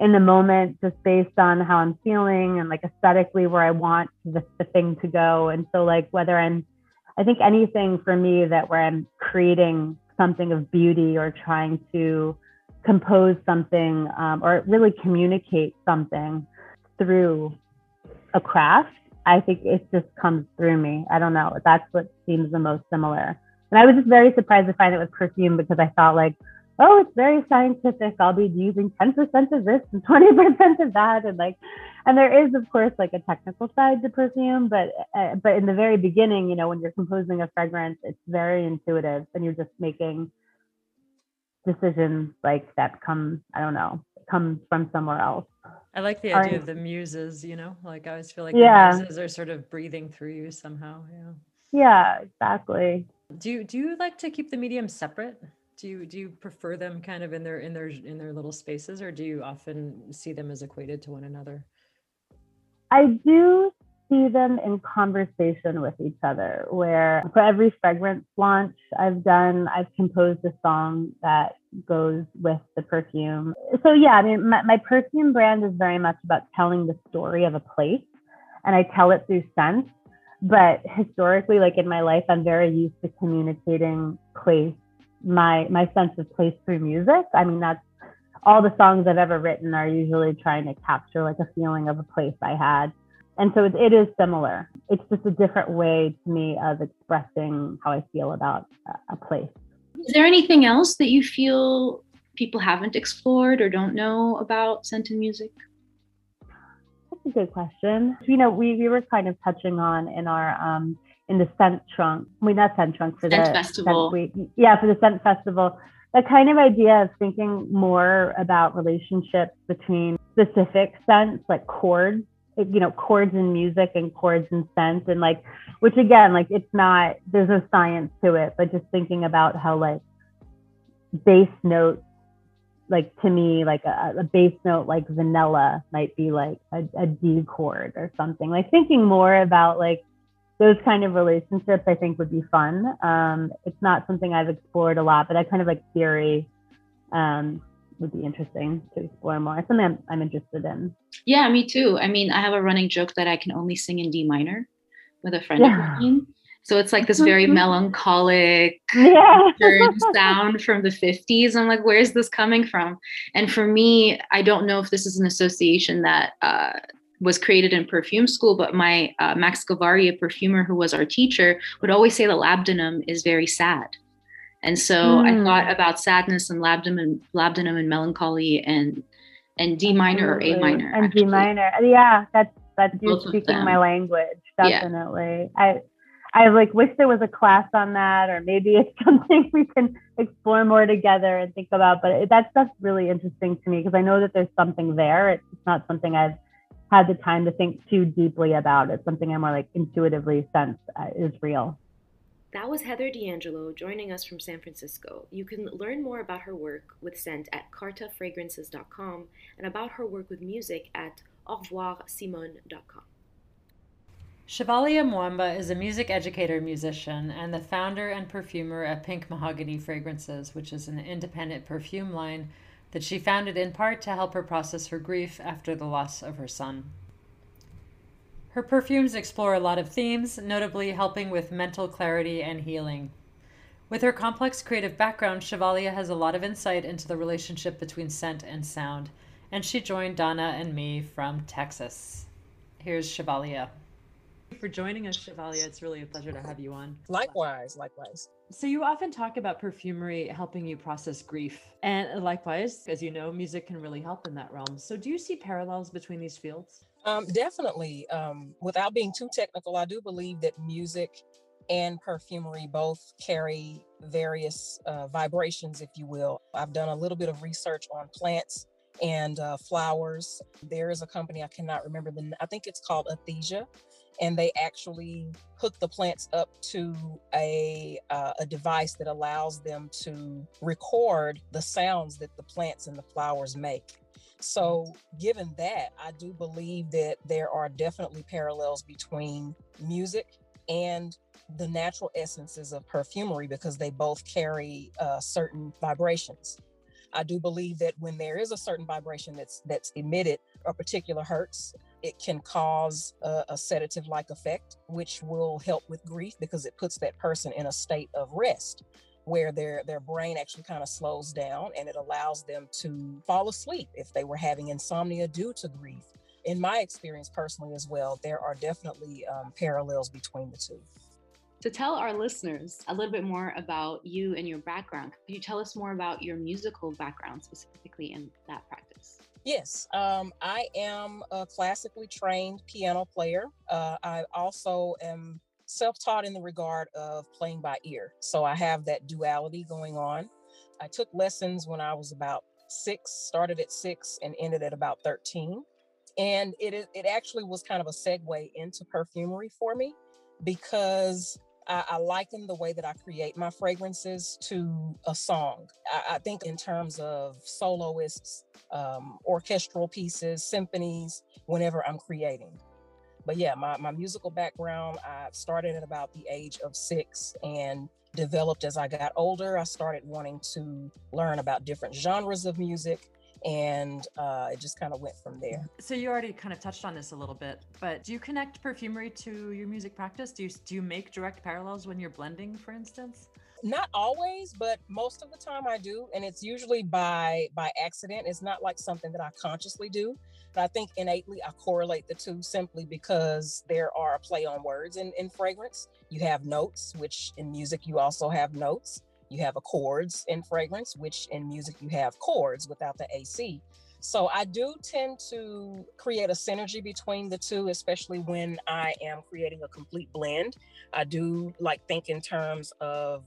[0.00, 4.08] in the moment just based on how I'm feeling and like aesthetically where I want
[4.24, 5.50] the, the thing to go.
[5.50, 6.64] And so like whether I'm,
[7.18, 12.34] I think anything for me that where I'm creating something of beauty or trying to
[12.82, 16.46] compose something um, or really communicate something
[16.96, 17.54] through
[18.32, 18.94] a craft,
[19.26, 21.04] I think it just comes through me.
[21.10, 21.58] I don't know.
[21.62, 23.38] That's what seems the most similar.
[23.70, 26.36] And I was just very surprised to find it was perfume because I thought like,
[26.80, 28.14] oh, it's very scientific.
[28.18, 29.16] I'll be using 10%
[29.52, 31.24] of this and 20% of that.
[31.24, 31.56] And like,
[32.06, 35.66] and there is of course like a technical side to perfume, but, uh, but in
[35.66, 39.52] the very beginning, you know, when you're composing a fragrance, it's very intuitive and you're
[39.52, 40.32] just making
[41.66, 45.46] decisions like that come, I don't know, come from somewhere else.
[45.94, 48.92] I like the idea of the muses, you know, like I always feel like yeah.
[48.92, 51.02] the muses are sort of breathing through you somehow.
[51.12, 51.32] Yeah.
[51.72, 53.06] Yeah, exactly.
[53.38, 55.40] Do you do you like to keep the medium separate?
[55.80, 58.52] Do you do you prefer them kind of in their in their in their little
[58.52, 61.64] spaces or do you often see them as equated to one another?
[62.90, 63.72] I do
[64.10, 69.86] see them in conversation with each other where for every fragrance launch I've done, I've
[69.96, 71.56] composed a song that
[71.86, 73.54] goes with the perfume.
[73.82, 77.44] So yeah, I mean, my, my perfume brand is very much about telling the story
[77.44, 78.02] of a place
[78.64, 79.88] and I tell it through scent.
[80.42, 84.74] But historically, like in my life, I'm very used to communicating place,
[85.24, 87.26] my my sense of place through music.
[87.34, 87.80] I mean, that's
[88.42, 91.98] all the songs I've ever written are usually trying to capture like a feeling of
[91.98, 92.92] a place I had
[93.40, 94.68] and so it, it is similar.
[94.90, 98.66] It's just a different way to me of expressing how I feel about
[99.08, 99.48] a, place.
[99.98, 102.04] Is there anything else that you feel
[102.36, 105.50] people haven't explored or don't know about scent and music?
[106.42, 108.18] That's a good question.
[108.26, 110.98] You know, we, we were kind of touching on in our um,
[111.30, 112.28] in the scent trunk.
[112.42, 114.10] I mean, not scent trunk for scent the festival.
[114.10, 114.48] Scent week.
[114.56, 115.78] Yeah, for the scent festival.
[116.12, 122.24] That kind of idea of thinking more about relationships between specific scents, like chords,
[122.56, 125.42] you know chords in music and chords in sense and like
[125.80, 129.76] which again like it's not there's no science to it but just thinking about how
[129.76, 130.00] like
[131.24, 132.02] bass notes
[132.88, 137.06] like to me like a, a bass note like vanilla might be like a, a
[137.06, 140.02] D chord or something like thinking more about like
[140.60, 142.84] those kind of relationships I think would be fun.
[143.02, 146.46] Um, it's not something I've explored a lot, but I kind of like theory
[147.12, 147.62] um,
[147.98, 149.58] would be interesting to explore more.
[149.58, 150.94] It's something I'm, I'm interested in.
[151.24, 151.98] Yeah, me too.
[151.98, 154.68] I mean, I have a running joke that I can only sing in D minor
[155.24, 155.94] with a friend yeah.
[155.94, 156.26] of mine.
[156.62, 159.50] So it's like this very melancholic yeah.
[160.14, 161.56] sound from the 50s.
[161.56, 162.98] I'm like, where's this coming from?
[163.34, 166.72] And for me, I don't know if this is an association that uh,
[167.20, 171.04] was created in perfume school, but my uh, Max Gavarry, a perfumer who was our
[171.04, 173.88] teacher, would always say the labdanum is very sad.
[174.62, 175.26] And so mm.
[175.26, 175.70] I thought hmm.
[175.70, 179.02] about sadness and labdanum, labdanum and melancholy and
[179.58, 180.92] and D minor or A minor.
[180.94, 181.22] And actually.
[181.22, 181.70] D minor.
[181.82, 184.38] Yeah, that's that's you speaking my language.
[184.56, 185.50] Definitely.
[185.56, 185.64] Yeah.
[185.64, 185.80] I
[186.32, 189.94] I like wish there was a class on that, or maybe it's something we can
[190.18, 192.02] explore more together and think about.
[192.02, 195.30] But that's that's really interesting to me because I know that there's something there.
[195.30, 196.36] It's not something I've
[196.90, 198.90] had the time to think too deeply about.
[198.90, 201.78] It's something I more like intuitively sense uh, is real.
[202.52, 205.26] That was Heather D'Angelo joining us from San Francisco.
[205.30, 210.28] You can learn more about her work with scent at cartafragrances.com and about her work
[210.28, 213.02] with music at aurevoirsimone.com.
[214.46, 219.78] Chevalier Mwamba is a music educator musician and the founder and perfumer at Pink Mahogany
[219.78, 222.48] Fragrances, which is an independent perfume line
[222.92, 226.36] that she founded in part to help her process her grief after the loss of
[226.36, 226.90] her son.
[228.50, 233.12] Her perfumes explore a lot of themes, notably helping with mental clarity and healing.
[233.88, 238.10] With her complex creative background, Chevalier has a lot of insight into the relationship between
[238.10, 239.10] scent and sound,
[239.52, 242.26] and she joined Dana and me from Texas.
[242.78, 243.68] Here's Chevalier.
[244.58, 245.64] for joining us, Chevalier.
[245.64, 246.96] It's really a pleasure to have you on.
[247.08, 248.28] Likewise, likewise.
[248.52, 251.60] So, you often talk about perfumery helping you process grief.
[251.84, 254.76] And likewise, as you know, music can really help in that realm.
[254.76, 256.84] So, do you see parallels between these fields?
[257.04, 258.08] Um, definitely.
[258.10, 261.10] Um, without being too technical, I do believe that music
[261.70, 266.42] and perfumery both carry various uh, vibrations, if you will.
[266.52, 268.66] I've done a little bit of research on plants
[269.00, 270.42] and uh, flowers.
[270.68, 272.32] There is a company I cannot remember the.
[272.40, 273.66] I think it's called Athesia,
[274.20, 276.94] and they actually hook the plants up to
[277.34, 282.98] a uh, a device that allows them to record the sounds that the plants and
[282.98, 283.84] the flowers make.
[284.40, 289.54] So, given that, I do believe that there are definitely parallels between
[289.86, 290.26] music
[290.68, 291.16] and
[291.58, 296.58] the natural essences of perfumery because they both carry uh, certain vibrations.
[297.12, 301.24] I do believe that when there is a certain vibration that's that's emitted, a particular
[301.24, 306.76] hertz, it can cause a, a sedative-like effect, which will help with grief because it
[306.76, 308.84] puts that person in a state of rest
[309.24, 313.48] where their their brain actually kind of slows down and it allows them to fall
[313.48, 316.04] asleep if they were having insomnia due to grief.
[316.46, 320.80] In my experience personally as well, there are definitely um, parallels between the two.
[321.60, 325.40] To tell our listeners a little bit more about you and your background, could you
[325.40, 328.89] tell us more about your musical background specifically in that practice?
[329.44, 333.44] Yes, um, I am a classically trained piano player.
[333.70, 338.12] Uh, I also am self taught in the regard of playing by ear.
[338.20, 340.28] So I have that duality going on.
[340.80, 344.98] I took lessons when I was about six, started at six and ended at about
[345.04, 345.62] 13.
[346.18, 349.94] And it, it actually was kind of a segue into perfumery for me
[350.44, 355.68] because I, I, liken the way that I create my fragrances to a song.
[355.92, 362.58] I, I think in terms of soloists, um, orchestral pieces, symphonies, whenever I'm creating.
[363.26, 367.88] But yeah, my, my musical background, I started at about the age of six and
[368.14, 369.58] developed as I got older.
[369.58, 373.00] I started wanting to learn about different genres of music
[373.44, 375.68] and uh, it just kind of went from there.
[375.80, 378.62] So you already kind of touched on this a little bit, but do you connect
[378.62, 380.32] perfumery to your music practice?
[380.32, 383.28] Do you do you make direct parallels when you're blending, for instance?
[383.62, 388.22] Not always, but most of the time I do, and it's usually by by accident.
[388.26, 390.16] It's not like something that I consciously do.
[390.52, 394.64] But I think innately I correlate the two simply because there are a play on
[394.64, 395.86] words in, in fragrance.
[396.08, 400.96] You have notes, which in music you also have notes you have accords in fragrance,
[400.96, 403.62] which in music you have chords without the AC.
[404.00, 409.20] So I do tend to create a synergy between the two, especially when I am
[409.28, 410.56] creating a complete blend.
[410.92, 413.24] I do like think in terms of,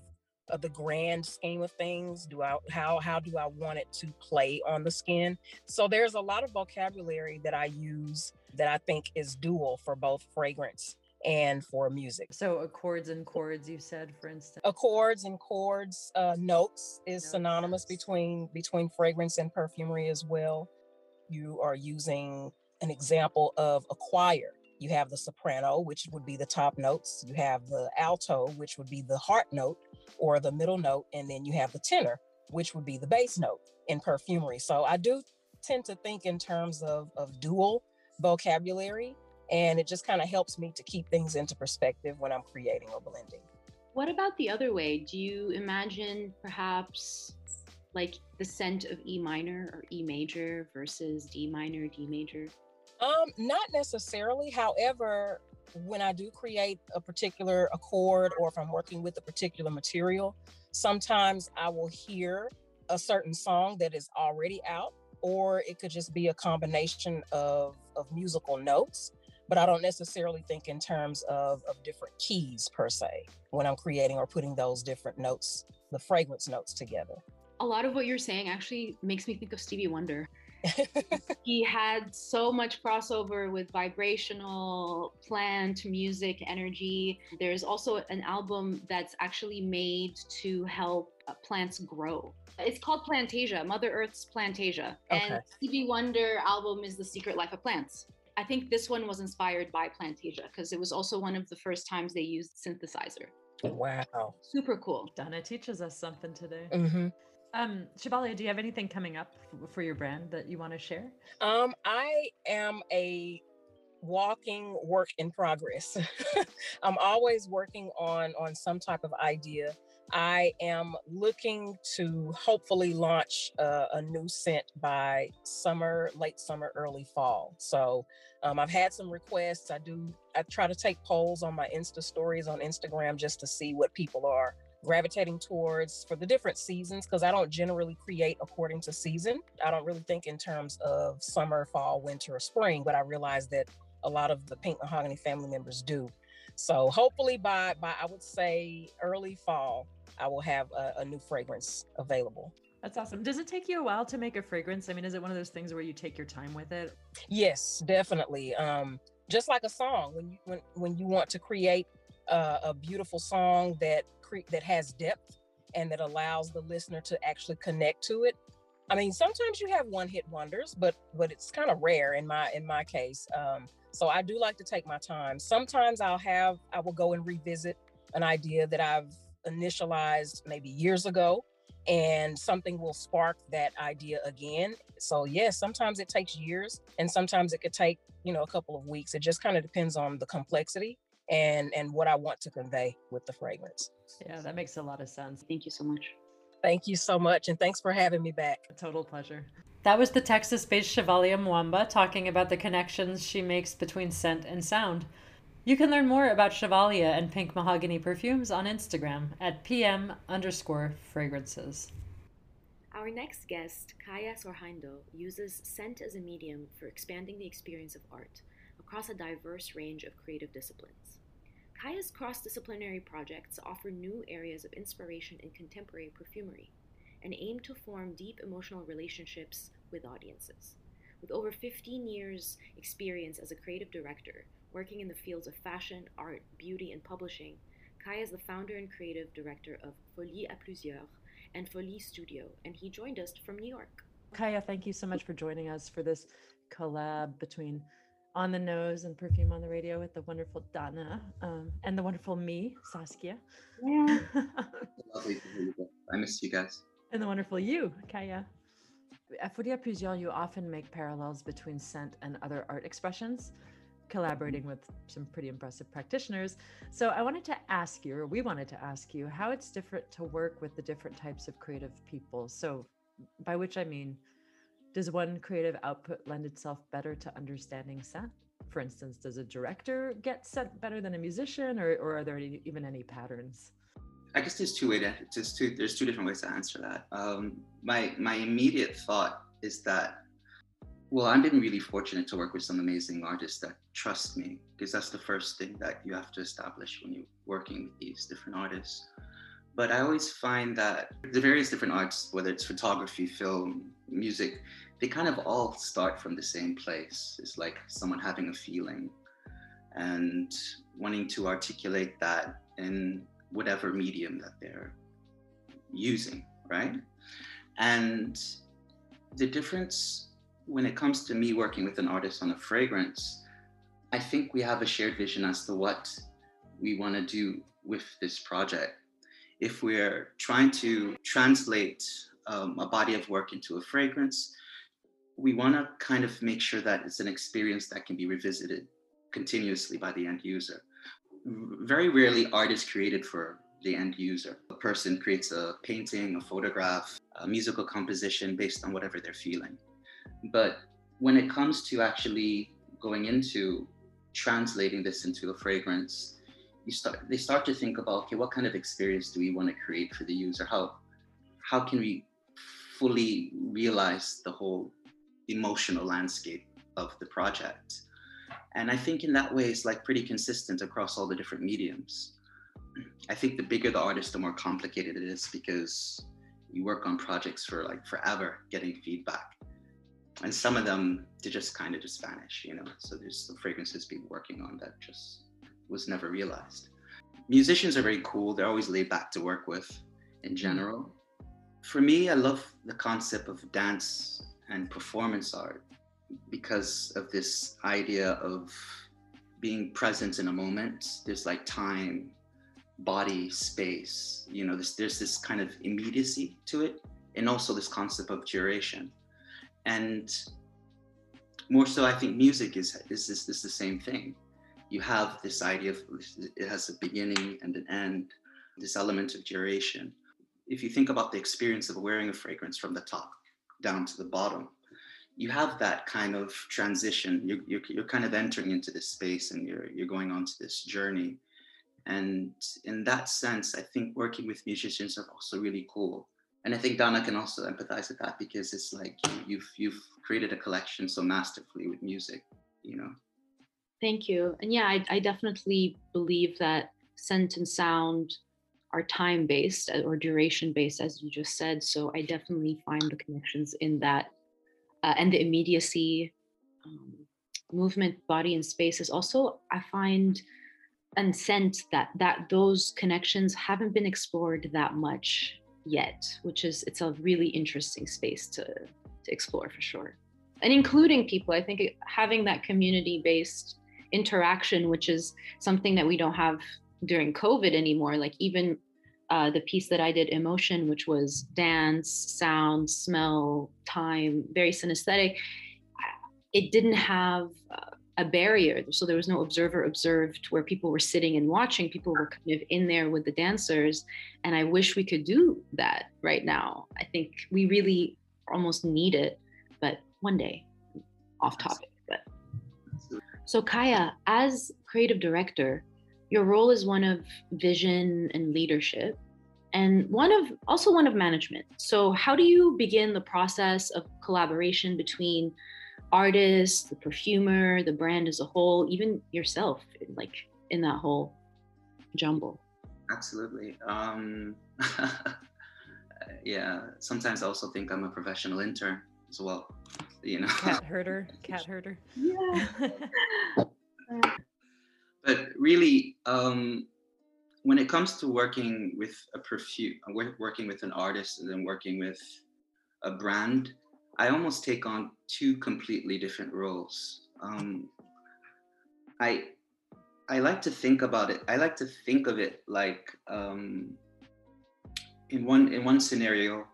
[0.49, 2.26] of the grand scheme of things.
[2.26, 5.38] Do I how how do I want it to play on the skin?
[5.66, 9.95] So there's a lot of vocabulary that I use that I think is dual for
[9.95, 10.95] both fragrance
[11.26, 12.30] and for music.
[12.32, 14.61] So accords and chords, you said, for instance.
[14.63, 17.32] Accords and chords, uh, notes is notes.
[17.32, 20.69] synonymous between between fragrance and perfumery as well.
[21.30, 22.51] You are using
[22.82, 24.53] an example of a choir.
[24.80, 27.24] You have the soprano, which would be the top notes.
[27.26, 29.78] You have the alto, which would be the heart note
[30.17, 32.19] or the middle note, and then you have the tenor,
[32.49, 34.59] which would be the bass note in perfumery.
[34.59, 35.21] So I do
[35.63, 37.84] tend to think in terms of, of dual
[38.19, 39.15] vocabulary
[39.52, 42.89] and it just kind of helps me to keep things into perspective when I'm creating
[42.89, 43.41] or blending.
[43.94, 45.00] What about the other way?
[45.00, 47.36] Do you imagine perhaps
[47.94, 52.48] like the scent of E minor or E major versus D minor, D major?
[53.00, 54.50] Um, not necessarily.
[54.50, 55.41] However,
[55.86, 60.36] when I do create a particular accord or if I'm working with a particular material,
[60.72, 62.52] sometimes I will hear
[62.89, 67.76] a certain song that is already out, or it could just be a combination of,
[67.96, 69.12] of musical notes
[69.54, 73.76] but I don't necessarily think in terms of, of different keys per se when I'm
[73.76, 77.22] creating or putting those different notes, the fragrance notes together.
[77.60, 80.28] A lot of what you're saying actually makes me think of Stevie Wonder.
[81.43, 87.20] he had so much crossover with vibrational plant music energy.
[87.39, 92.34] There's also an album that's actually made to help plants grow.
[92.58, 94.95] It's called Plantasia, Mother Earth's Plantasia.
[95.12, 95.28] Okay.
[95.30, 98.08] And Stevie Wonder album is The Secret Life of Plants.
[98.38, 101.56] I think this one was inspired by Plantasia because it was also one of the
[101.56, 103.28] first times they used synthesizer.
[103.64, 104.36] Wow.
[104.42, 105.10] Super cool.
[105.16, 106.68] Dana teaches us something today.
[106.72, 107.08] Mm-hmm.
[107.54, 109.32] Um, Chevalier, do you have anything coming up
[109.72, 111.12] for your brand that you want to share?
[111.40, 113.42] Um, I am a
[114.02, 115.98] walking work in progress.
[116.84, 119.74] I'm always working on on some type of idea.
[120.12, 127.56] I am looking to hopefully launch a new scent by summer, late summer, early fall.
[127.58, 128.06] So
[128.43, 129.72] um, I've had some requests.
[129.72, 133.47] I do, I try to take polls on my Insta stories on Instagram just to
[133.47, 138.38] see what people are gravitating towards for the different seasons because I don't generally create
[138.41, 139.39] according to season.
[139.66, 143.47] I don't really think in terms of summer, fall, winter, or spring, but I realize
[143.47, 143.70] that
[144.04, 146.10] a lot of the Pink Mahogany family members do.
[146.56, 149.88] So hopefully by by I would say early fall,
[150.20, 152.54] I will have a, a new fragrance available.
[152.82, 153.24] That's awesome.
[153.24, 154.89] Does it take you a while to make a fragrance?
[154.89, 156.97] I mean, is it one of those things where you take your time with it?
[157.30, 158.54] Yes, definitely.
[158.56, 158.99] Um,
[159.30, 161.88] just like a song, when you when when you want to create
[162.28, 165.39] uh, a beautiful song that cre- that has depth
[165.76, 168.36] and that allows the listener to actually connect to it.
[168.89, 172.28] I mean, sometimes you have one hit wonders, but but it's kind of rare in
[172.28, 173.28] my in my case.
[173.36, 175.39] Um, so I do like to take my time.
[175.39, 177.78] Sometimes I'll have I will go and revisit
[178.14, 179.12] an idea that I've
[179.48, 181.44] initialized maybe years ago
[181.88, 184.76] and something will spark that idea again.
[185.00, 188.76] So yes, sometimes it takes years and sometimes it could take, you know, a couple
[188.76, 189.14] of weeks.
[189.14, 190.98] It just kind of depends on the complexity
[191.30, 193.91] and and what I want to convey with the fragrance.
[194.26, 195.44] Yeah, that makes a lot of sense.
[195.48, 196.16] Thank you so much.
[196.62, 198.60] Thank you so much and thanks for having me back.
[198.70, 199.46] A total pleasure.
[199.84, 204.64] That was the Texas-based Chevalier Mwamba talking about the connections she makes between scent and
[204.64, 205.06] sound.
[205.66, 210.94] You can learn more about Chevalier and Pink Mahogany perfumes on Instagram at pm underscore
[211.12, 211.92] fragrances.
[212.94, 218.04] Our next guest, Kaya Sorhaindo, uses scent as a medium for expanding the experience of
[218.10, 218.42] art
[218.80, 221.18] across a diverse range of creative disciplines.
[221.82, 226.72] Kaya's cross disciplinary projects offer new areas of inspiration in contemporary perfumery
[227.24, 230.76] and aim to form deep emotional relationships with audiences.
[231.21, 236.03] With over 15 years' experience as a creative director, working in the fields of fashion,
[236.17, 237.55] art, beauty, and publishing,
[238.03, 241.07] Kaya is the founder and creative director of Folie à Plusieurs
[241.55, 244.03] and Folie Studio, and he joined us from New York.
[244.34, 246.26] Kaya, thank you so much for joining us for this
[246.71, 247.82] collab between
[248.36, 252.03] On the Nose and Perfume on the Radio with the wonderful Dana um, and the
[252.03, 253.38] wonderful me, Saskia.
[253.82, 254.19] Yeah.
[255.13, 255.89] Lovely to hear you.
[256.11, 256.82] I miss you guys.
[257.14, 258.43] And the wonderful you, Kaya.
[259.39, 263.53] At à Plusieurs, you often make parallels between scent and other art expressions
[264.09, 266.57] collaborating with some pretty impressive practitioners.
[266.89, 270.09] So I wanted to ask you, or we wanted to ask you, how it's different
[270.11, 272.49] to work with the different types of creative people.
[272.49, 272.86] So,
[273.45, 274.18] by which I mean,
[274.93, 278.32] does one creative output lend itself better to understanding scent?
[278.70, 282.38] For instance, does a director get scent better than a musician, or, or are there
[282.38, 283.72] any, even any patterns?
[284.36, 285.02] I guess there's two ways.
[285.02, 285.76] To, there's two.
[285.76, 287.06] There's two different ways to answer that.
[287.12, 290.24] Um, my my immediate thought is that
[291.14, 294.92] well, I've been really fortunate to work with some amazing artists that trust me because
[294.92, 298.58] that's the first thing that you have to establish when you're working with these different
[298.58, 299.10] artists.
[299.76, 304.64] But I always find that the various different arts, whether it's photography, film, music,
[305.00, 307.38] they kind of all start from the same place.
[307.40, 309.12] It's like someone having a feeling
[309.96, 310.52] and
[310.98, 313.22] wanting to articulate that in
[313.54, 314.91] whatever medium that they're
[315.93, 316.95] using, right?
[317.78, 318.39] And
[319.36, 320.30] the difference
[320.66, 323.43] when it comes to me working with an artist on a fragrance,
[324.12, 326.14] I think we have a shared vision as to what
[326.80, 328.93] we want to do with this project.
[329.60, 332.04] If we're trying to translate
[332.47, 334.56] um, a body of work into a fragrance,
[335.38, 338.88] we want to kind of make sure that it's an experience that can be revisited
[339.32, 340.84] continuously by the end user.
[341.46, 344.60] Very rarely, art is created for the end user.
[344.70, 349.78] A person creates a painting, a photograph, a musical composition based on whatever they're feeling.
[350.52, 350.78] But
[351.20, 353.88] when it comes to actually going into
[354.34, 356.39] translating this into a fragrance,
[356.86, 359.70] you start they start to think about okay, what kind of experience do we want
[359.70, 360.66] to create for the user?
[360.66, 360.96] How
[361.70, 362.26] how can we
[362.98, 364.91] fully realize the whole
[365.48, 366.66] emotional landscape
[366.98, 368.03] of the project?
[368.76, 372.34] And I think in that way it's like pretty consistent across all the different mediums.
[373.30, 376.26] I think the bigger the artist, the more complicated it is because
[376.71, 379.55] you work on projects for like forever getting feedback.
[380.43, 382.86] And some of them they just kind of just vanish you know?
[382.97, 385.43] So there's some fragrances people working on that just
[385.89, 386.89] was never realized.
[387.49, 388.53] Musicians are very cool.
[388.53, 389.88] They're always laid back to work with
[390.43, 391.13] in general.
[391.84, 395.83] For me i love the concept of dance and performance art
[396.50, 398.72] because of this idea of
[399.60, 402.30] being present in a moment there's like time
[403.00, 407.02] body space you know there's, there's this kind of immediacy to it
[407.36, 409.12] and also this concept of duration
[409.86, 410.32] and
[411.70, 414.36] more so, I think music is is this is the same thing.
[414.90, 415.98] You have this idea of
[416.56, 418.34] it has a beginning and an end,
[418.78, 420.14] this element of duration.
[420.68, 423.32] If you think about the experience of wearing a fragrance from the top
[423.82, 424.70] down to the bottom,
[425.36, 427.42] you have that kind of transition.
[427.44, 430.54] You're, you're, you're kind of entering into this space and you're, you're going on to
[430.60, 431.38] this journey.
[432.06, 432.52] And
[432.84, 436.28] in that sense, I think working with musicians are also really cool.
[436.66, 439.18] And I think Dana can also empathize with that because it's like
[439.48, 442.44] you've you've created a collection so masterfully with music,
[442.84, 443.10] you know.
[444.00, 444.56] Thank you.
[444.62, 448.36] And yeah, I, I definitely believe that scent and sound
[448.92, 451.84] are time based uh, or duration based, as you just said.
[451.84, 454.28] So I definitely find the connections in that
[455.04, 456.34] uh, and the immediacy,
[456.86, 457.14] um,
[457.72, 460.41] movement, body, and space is also, I find,
[461.18, 467.01] and sense that that those connections haven't been explored that much yet, which is it's
[467.01, 470.18] a really interesting space to to explore for sure,
[470.62, 471.54] and including people.
[471.54, 473.78] I think having that community based
[474.12, 476.60] interaction, which is something that we don't have
[477.06, 478.18] during COVID anymore.
[478.18, 478.78] Like even
[479.30, 485.38] uh, the piece that I did, Emotion, which was dance, sound, smell, time, very synesthetic,
[486.51, 488.84] it didn't have uh, a barrier.
[488.91, 491.89] So there was no observer observed where people were sitting and watching.
[491.89, 494.05] People were kind of in there with the dancers.
[494.43, 496.86] And I wish we could do that right now.
[496.99, 498.17] I think we really
[498.51, 499.39] almost need it,
[499.82, 500.65] but one day,
[501.41, 501.89] off topic.
[502.07, 502.19] But
[503.45, 505.84] so, Kaya, as creative director,
[506.34, 507.20] your role is one of
[507.52, 509.16] vision and leadership
[509.74, 511.64] and one of also one of management.
[511.78, 515.54] So how do you begin the process of collaboration between
[516.12, 519.84] artists the perfumer the brand as a whole even yourself
[520.16, 520.36] like
[520.72, 521.34] in that whole
[522.16, 522.60] jumble?
[523.12, 523.78] Absolutely.
[523.88, 524.56] Um
[526.46, 529.68] yeah sometimes i also think i'm a professional intern as well
[530.24, 530.48] you know.
[530.48, 532.00] Cat herder cat herder.
[532.16, 532.68] Yeah
[535.24, 536.88] but really um,
[537.63, 539.95] when it comes to working with a perfume
[540.39, 542.19] working with an artist and then working with
[543.03, 543.71] a brand
[544.17, 547.28] i almost take on two completely different roles.
[547.41, 547.89] Um,
[549.19, 549.45] i
[550.30, 553.97] i like to think about it i like to think of it like um,
[555.30, 556.65] in one in one scenario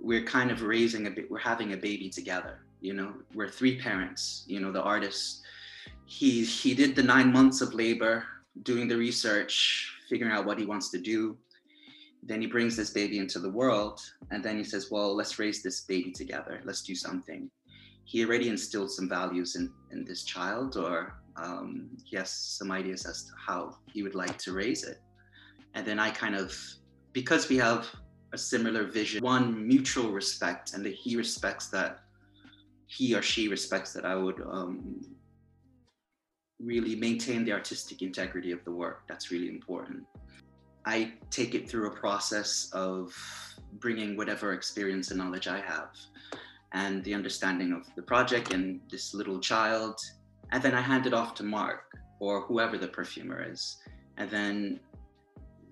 [0.00, 3.14] we're kind of raising a bit we're having a baby together you know?
[3.34, 5.42] We're three parents you know the artist
[6.06, 8.24] he he did the nine months of labor
[8.62, 11.36] doing the research figuring out what he wants to do.
[12.22, 14.00] Then he brings this baby into the world
[14.30, 16.60] and then he says well let's raise this baby together.
[16.64, 17.50] Let's do something.
[18.04, 23.04] He already instilled some values in in this child or um, he has some ideas
[23.04, 25.00] as to how he would like to raise it.
[25.74, 26.56] And then i kind of
[27.12, 27.86] because we have
[28.32, 32.00] a similar vision one mutual respect and that he respects that
[32.86, 35.15] he or she respects that i would um,
[36.60, 39.02] really maintain the artistic integrity of the work.
[39.08, 40.04] That's really important.
[40.84, 43.14] I take it through a process of
[43.74, 45.90] bringing whatever experience and knowledge I have
[46.72, 49.98] and the understanding of the project and this little child.
[50.52, 53.78] And then I hand it off to Mark or whoever the perfumer is.
[54.16, 54.80] And then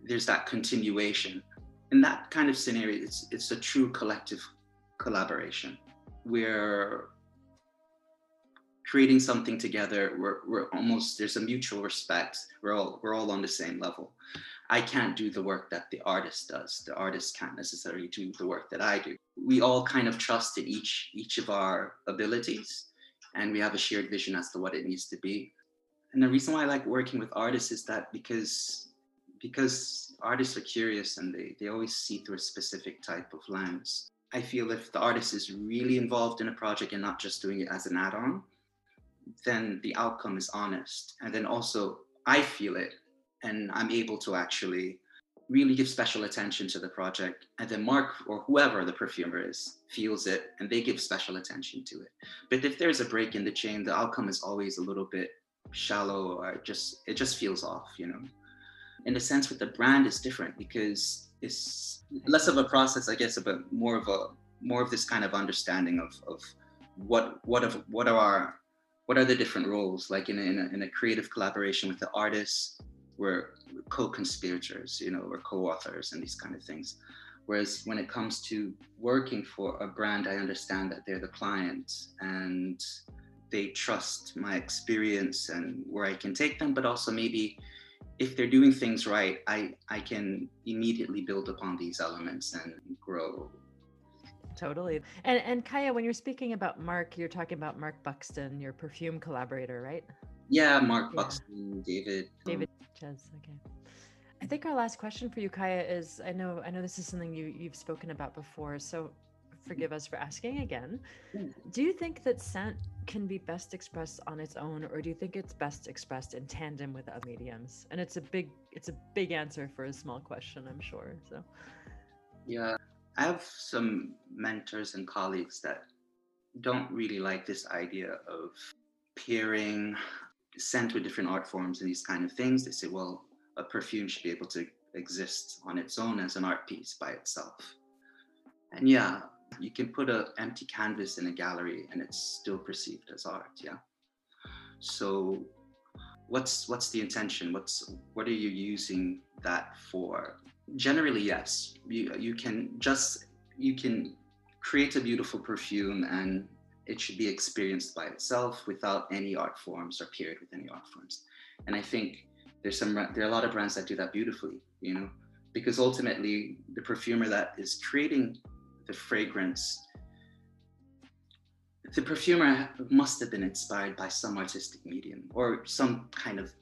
[0.03, 1.43] there's that continuation.
[1.93, 4.43] In that kind of scenario, it's, it's a true collective
[4.99, 5.79] collaboration
[6.25, 7.07] where
[8.85, 12.39] creating something together we're, we're almost there's a mutual respect.
[12.63, 14.13] We're all we're all on the same level.
[14.71, 16.83] I can't do the work that the artist does.
[16.87, 19.17] The artist can't necessarily do the work that i do.
[19.43, 22.87] We all kind of trust in each each of our abilities
[23.35, 25.53] and we have a shared vision as to what it needs to be.
[26.13, 28.89] And the reason why i like working with artists is that because
[29.41, 34.11] because artists are curious and they, they always see through a specific type of lens.
[34.33, 37.61] I feel if the artist is really involved in a project and not just doing
[37.61, 38.43] it as an add-on
[39.45, 41.15] then the outcome is honest.
[41.21, 42.95] And then also I feel it
[43.43, 44.99] and I'm able to actually
[45.49, 47.47] really give special attention to the project.
[47.59, 51.85] And then Mark or whoever the perfumer is feels it and they give special attention
[51.85, 52.09] to it.
[52.51, 55.31] But if there's a break in the chain, the outcome is always a little bit
[55.73, 58.21] shallow or just it just feels off, you know.
[59.07, 63.15] In a sense with the brand is different because it's less of a process, I
[63.15, 64.29] guess, but more of a
[64.63, 66.43] more of this kind of understanding of of
[66.97, 68.55] what what of what are our
[69.07, 70.11] what are the different roles?
[70.11, 72.79] Like in a, in a, in a creative collaboration with the artists
[73.17, 73.51] we're
[73.91, 76.97] co-conspirators you know we're co-authors and these kind of things.
[77.47, 81.93] Whereas when it comes to working for a brand i understand that they're the client
[82.21, 82.83] and
[83.51, 86.75] they trust my experience and where i can take them.
[86.75, 87.59] But also maybe
[88.19, 93.51] if they're doing things right i i can immediately build upon these elements and grow
[94.57, 95.01] Totally.
[95.25, 99.19] And and Kaya, when you're speaking about Mark, you're talking about Mark Buxton, your perfume
[99.19, 100.05] collaborator, right?
[100.49, 101.23] Yeah, Mark yeah.
[101.23, 102.31] Buxton, David.
[102.45, 103.59] David um, Ches, okay.
[104.43, 107.07] I think our last question for you, Kaya, is I know I know this is
[107.07, 109.11] something you you've spoken about before, so
[109.67, 111.01] forgive us for asking again.
[111.35, 111.55] Mm.
[111.73, 112.77] Do you think that scent
[113.07, 116.47] can be best expressed on its own, or do you think it's best expressed in
[116.47, 117.87] tandem with other mediums?
[117.91, 121.15] And it's a big it's a big answer for a small question, I'm sure.
[121.29, 121.43] So
[122.47, 122.77] yeah,
[123.17, 125.85] I have some mentors and colleagues that
[126.61, 128.51] don't really like this idea of
[129.17, 129.97] pairing
[130.59, 132.65] scent with different art forms and these kind of things.
[132.65, 133.25] They say, well,
[133.57, 137.11] a perfume should be able to exist on its own as an art piece by
[137.11, 137.55] itself.
[138.73, 139.23] And yeah,
[139.61, 143.51] you can put an empty canvas in a gallery and it's still perceived as art.
[143.57, 143.77] Yeah.
[144.81, 145.39] So
[146.29, 147.53] what's what's the intention?
[147.53, 150.41] What's what are you using that for?
[150.77, 151.75] Generally, yes.
[151.87, 153.27] You you can just
[153.57, 154.17] you can
[154.61, 156.49] create a beautiful perfume and
[156.87, 160.87] it should be experienced by itself without any art forms or paired with any art
[160.93, 161.23] forms.
[161.67, 162.27] And I think
[162.63, 165.09] there's some there are a lot of brands that do that beautifully, you know,
[165.53, 168.39] because ultimately the perfumer that is creating
[168.87, 169.85] the fragrance
[171.95, 176.53] the perfumer must have been inspired by some artistic medium or some kind of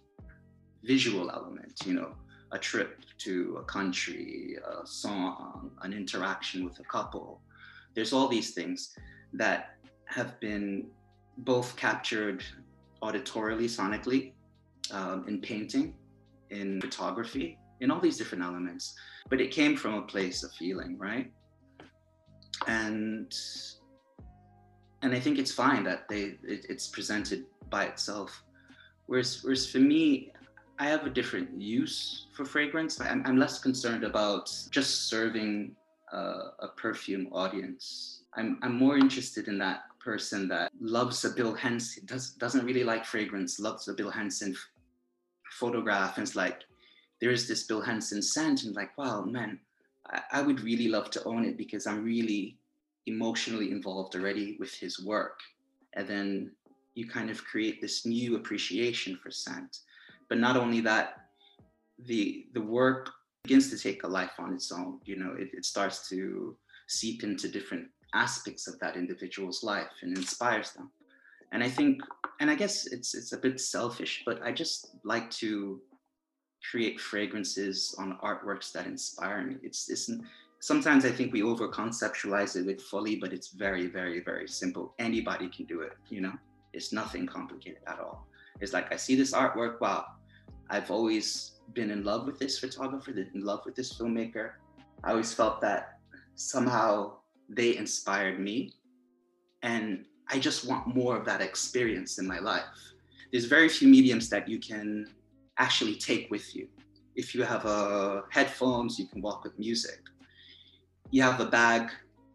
[0.85, 2.15] visual element, you know,
[2.51, 7.40] a trip to a country, a song, an interaction with a couple.
[7.94, 8.97] There's all these things
[9.35, 9.77] that
[10.07, 10.86] have been
[11.39, 12.44] both captured
[13.03, 14.32] auditorily, sonically,
[14.90, 15.94] um, in painting,
[16.51, 18.94] in photography, in all these different elements.
[19.28, 21.31] But it came from a place of feeling, right?
[22.66, 23.35] And
[25.03, 28.44] and I think it's fine that they it, it's presented by itself.
[29.07, 30.32] Whereas whereas for me,
[30.78, 33.01] I have a different use for fragrance.
[33.01, 35.77] I'm, I'm less concerned about just serving
[36.12, 38.23] uh, a perfume audience.
[38.36, 42.85] I'm, I'm more interested in that person that loves a Bill Henson, does, doesn't really
[42.85, 44.69] like fragrance, loves a Bill Henson f-
[45.51, 46.62] photograph, and it's like,
[47.20, 49.61] there's this Bill Henson scent, and like, wow, man,
[50.09, 52.57] I, I would really love to own it because I'm really
[53.07, 55.39] emotionally involved already with his work.
[55.94, 56.51] And then
[56.94, 59.78] you kind of create this new appreciation for scent.
[60.32, 61.28] But not only that,
[62.06, 63.10] the the work
[63.44, 64.98] begins to take a life on its own.
[65.04, 66.56] You know, it, it starts to
[66.88, 70.90] seep into different aspects of that individual's life and inspires them.
[71.52, 72.00] And I think,
[72.40, 75.82] and I guess it's it's a bit selfish, but I just like to
[76.70, 79.56] create fragrances on artworks that inspire me.
[79.62, 80.10] It's it's
[80.60, 84.94] sometimes I think we over conceptualize it with fully, but it's very, very, very simple.
[84.98, 86.36] Anybody can do it, you know?
[86.72, 88.26] It's nothing complicated at all.
[88.62, 90.06] It's like I see this artwork, wow,
[90.70, 94.52] I've always been in love with this photographer, in love with this filmmaker.
[95.05, 95.98] I always felt that
[96.34, 97.18] somehow
[97.48, 98.72] they inspired me.
[99.62, 102.64] And I just want more of that experience in my life.
[103.30, 105.06] There's very few mediums that you can
[105.59, 106.68] actually take with you.
[107.14, 110.01] If you have uh, headphones, you can walk with music.
[111.10, 111.90] You have a bag,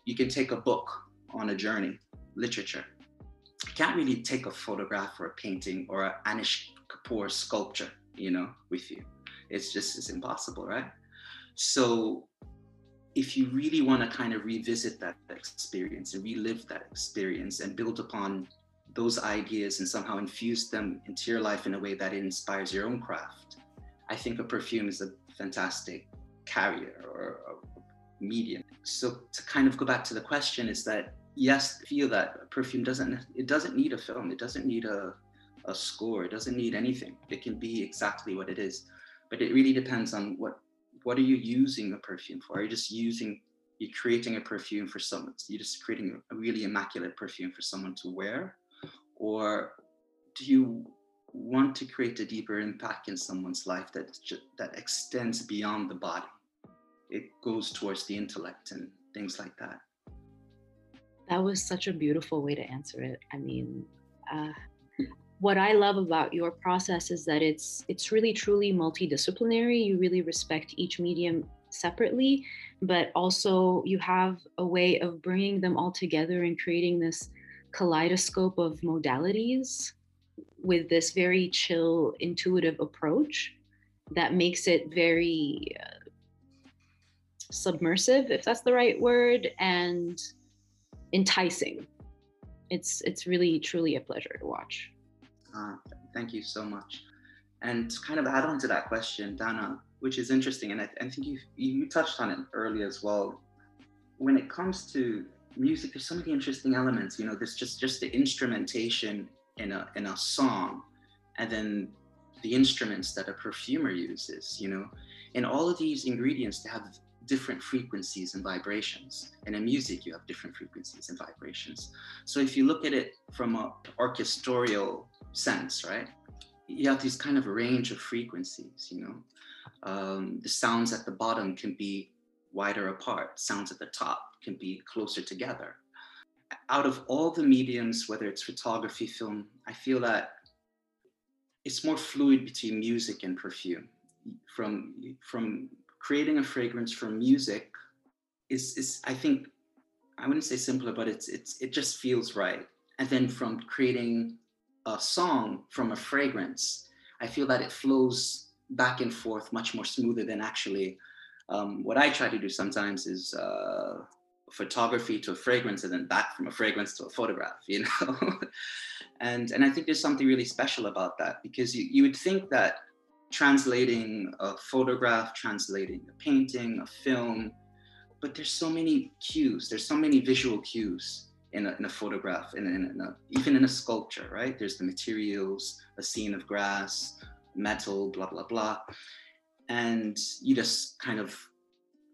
[0.06, 0.90] you can take a book
[1.32, 2.00] on a journey,
[2.36, 2.86] literature.
[3.66, 8.32] You can't really take a photograph or a painting or an Anish Kapoor sculpture, you
[8.32, 9.04] know, with you.
[9.50, 10.92] It's just, it's impossible, right?
[11.56, 12.28] So
[13.16, 17.76] if you really want to kind of revisit that experience and relive that experience and
[17.76, 18.48] build upon
[18.94, 22.86] those ideas and somehow infuse them into your life in a way that inspires your
[22.86, 23.58] own craft,
[24.10, 26.08] I think a perfume is a fantastic
[26.46, 27.40] carrier or
[28.20, 28.64] medium.
[28.84, 32.84] So to kind of go back to the question is that yes, feel that perfume
[32.84, 35.14] doesn't it doesn't need a film, it doesn't need a
[35.68, 37.16] a score, it doesn't need anything.
[37.30, 38.86] It can be exactly what it is.
[39.30, 40.60] But it really depends on what
[41.04, 42.58] what are you using a perfume for?
[42.58, 43.40] Are you just using,
[43.80, 47.96] you're creating a perfume for someone, you're just creating a really immaculate perfume for someone
[48.02, 48.58] to wear?
[49.16, 49.72] Or
[50.36, 50.86] do you
[51.32, 54.20] want to create a deeper impact in someone's life that,
[54.58, 56.26] that extends beyond the body?
[57.10, 59.80] It goes towards the intellect and things like that.
[61.30, 63.20] That was such a beautiful way to answer it.
[63.34, 63.86] I mean,
[64.30, 64.52] uh,
[65.40, 69.86] what I love about your process is that it's it's really truly multidisciplinary.
[69.86, 72.46] You really respect each medium separately,
[72.82, 77.30] but also you have a way of bringing them all together and creating this
[77.72, 79.92] kaleidoscope of modalities
[80.64, 83.54] with this very chill, intuitive approach
[84.16, 86.70] that makes it very uh,
[87.52, 90.20] submersive, if that's the right word, and
[91.14, 91.86] enticing.
[92.70, 94.92] It's it's really truly a pleasure to watch.
[95.58, 95.76] Uh,
[96.14, 97.04] thank you so much.
[97.62, 101.10] And kind of add on to that question, Dana, which is interesting, and I, I
[101.10, 103.42] think you you touched on it earlier as well.
[104.20, 105.26] When it comes to
[105.56, 107.18] music, there's so many interesting elements.
[107.18, 109.28] You know, there's just just the instrumentation
[109.58, 110.84] in a in a song,
[111.40, 111.90] and then
[112.44, 114.62] the instruments that a perfumer uses.
[114.62, 114.86] You know,
[115.34, 116.84] And all of these ingredients to have
[117.28, 119.34] different frequencies and vibrations.
[119.46, 121.92] And in music, you have different frequencies and vibrations.
[122.26, 126.08] So if you look at it from a orchestral sense, right?
[126.68, 129.16] You have these kind of range of frequencies, you know.
[129.84, 132.12] Um, the sounds at the bottom can be
[132.52, 133.40] wider apart.
[133.40, 135.76] Sounds at the top can be closer together.
[136.70, 140.32] Out of all the mediums, whether it's photography, film, I feel that
[141.66, 143.90] it's more fluid between music and perfume.
[144.56, 145.70] From from
[146.08, 147.70] creating a fragrance from music
[148.50, 149.50] is is I think
[150.18, 152.66] I wouldn't say simpler, but it's it's it just feels right.
[152.98, 154.38] And then from creating
[154.86, 156.88] a song from a fragrance,
[157.20, 160.98] I feel that it flows back and forth much more smoother than actually
[161.50, 163.96] um, what I try to do sometimes is uh,
[164.50, 168.40] photography to a fragrance and then back from a fragrance to a photograph, you know?
[169.22, 172.50] and, and I think there's something really special about that because you, you would think
[172.50, 172.74] that
[173.32, 177.52] translating a photograph, translating a painting, a film,
[178.22, 182.56] but there's so many cues, there's so many visual cues in a, in a photograph,
[182.56, 184.58] in, in, in a, even in a sculpture, right?
[184.58, 187.20] There's the materials, a scene of grass,
[187.56, 188.80] metal, blah, blah, blah
[189.70, 191.38] and you just kind of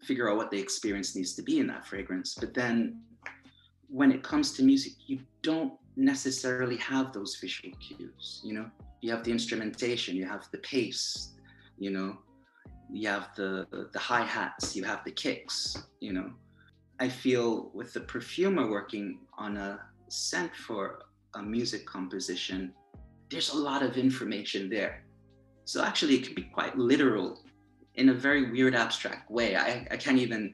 [0.02, 2.36] figure out what the experience needs to be in that fragrance.
[2.40, 3.02] But then
[3.88, 8.70] when it comes to music, you don't necessarily have those visual cues, you know?
[9.02, 11.34] You have the instrumentation, you have the pace,
[11.78, 12.18] you know,
[12.92, 16.32] you have the the hi-hats, you have the kicks, you know.
[17.00, 19.80] I feel with the perfumer working on a
[20.10, 21.00] scent for
[21.36, 22.74] a music composition,
[23.30, 25.04] there's a lot of information there.
[25.66, 27.42] So actually it can be quite literal
[27.96, 29.56] in a very weird abstract way.
[29.56, 30.54] I, I can't even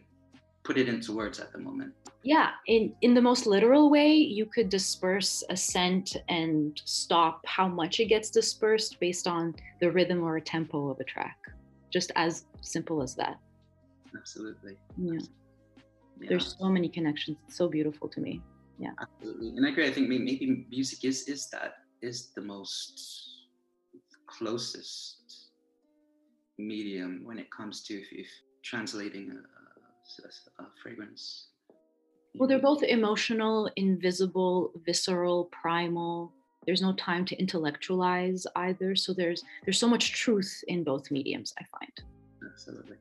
[0.63, 1.93] put it into words at the moment.
[2.23, 7.67] Yeah, in in the most literal way, you could disperse a scent and stop how
[7.67, 11.37] much it gets dispersed based on the rhythm or tempo of a track.
[11.91, 13.39] Just as simple as that.
[14.15, 14.77] Absolutely.
[14.97, 15.19] Yeah.
[16.19, 16.29] yeah.
[16.29, 17.37] There's so many connections.
[17.47, 18.41] It's so beautiful to me.
[18.77, 18.91] Yeah.
[19.01, 19.49] Absolutely.
[19.55, 19.87] And I agree.
[19.87, 23.01] I think maybe music is is that is the most
[24.27, 25.49] closest
[26.57, 28.27] medium when it comes to if, if
[28.63, 29.58] translating a,
[30.19, 31.47] a, a fragrance.
[32.35, 32.63] Well, they're mm.
[32.63, 36.31] both emotional, invisible, visceral, primal.
[36.65, 38.95] There's no time to intellectualize either.
[38.95, 41.95] So there's there's so much truth in both mediums, I find.
[42.51, 42.97] Absolutely.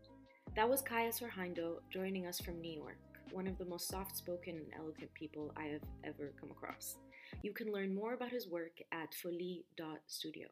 [0.56, 2.98] That was Kaya Sorhaindo joining us from New York,
[3.32, 6.96] one of the most soft spoken and eloquent people I have ever come across.
[7.42, 10.48] You can learn more about his work at folie.studio.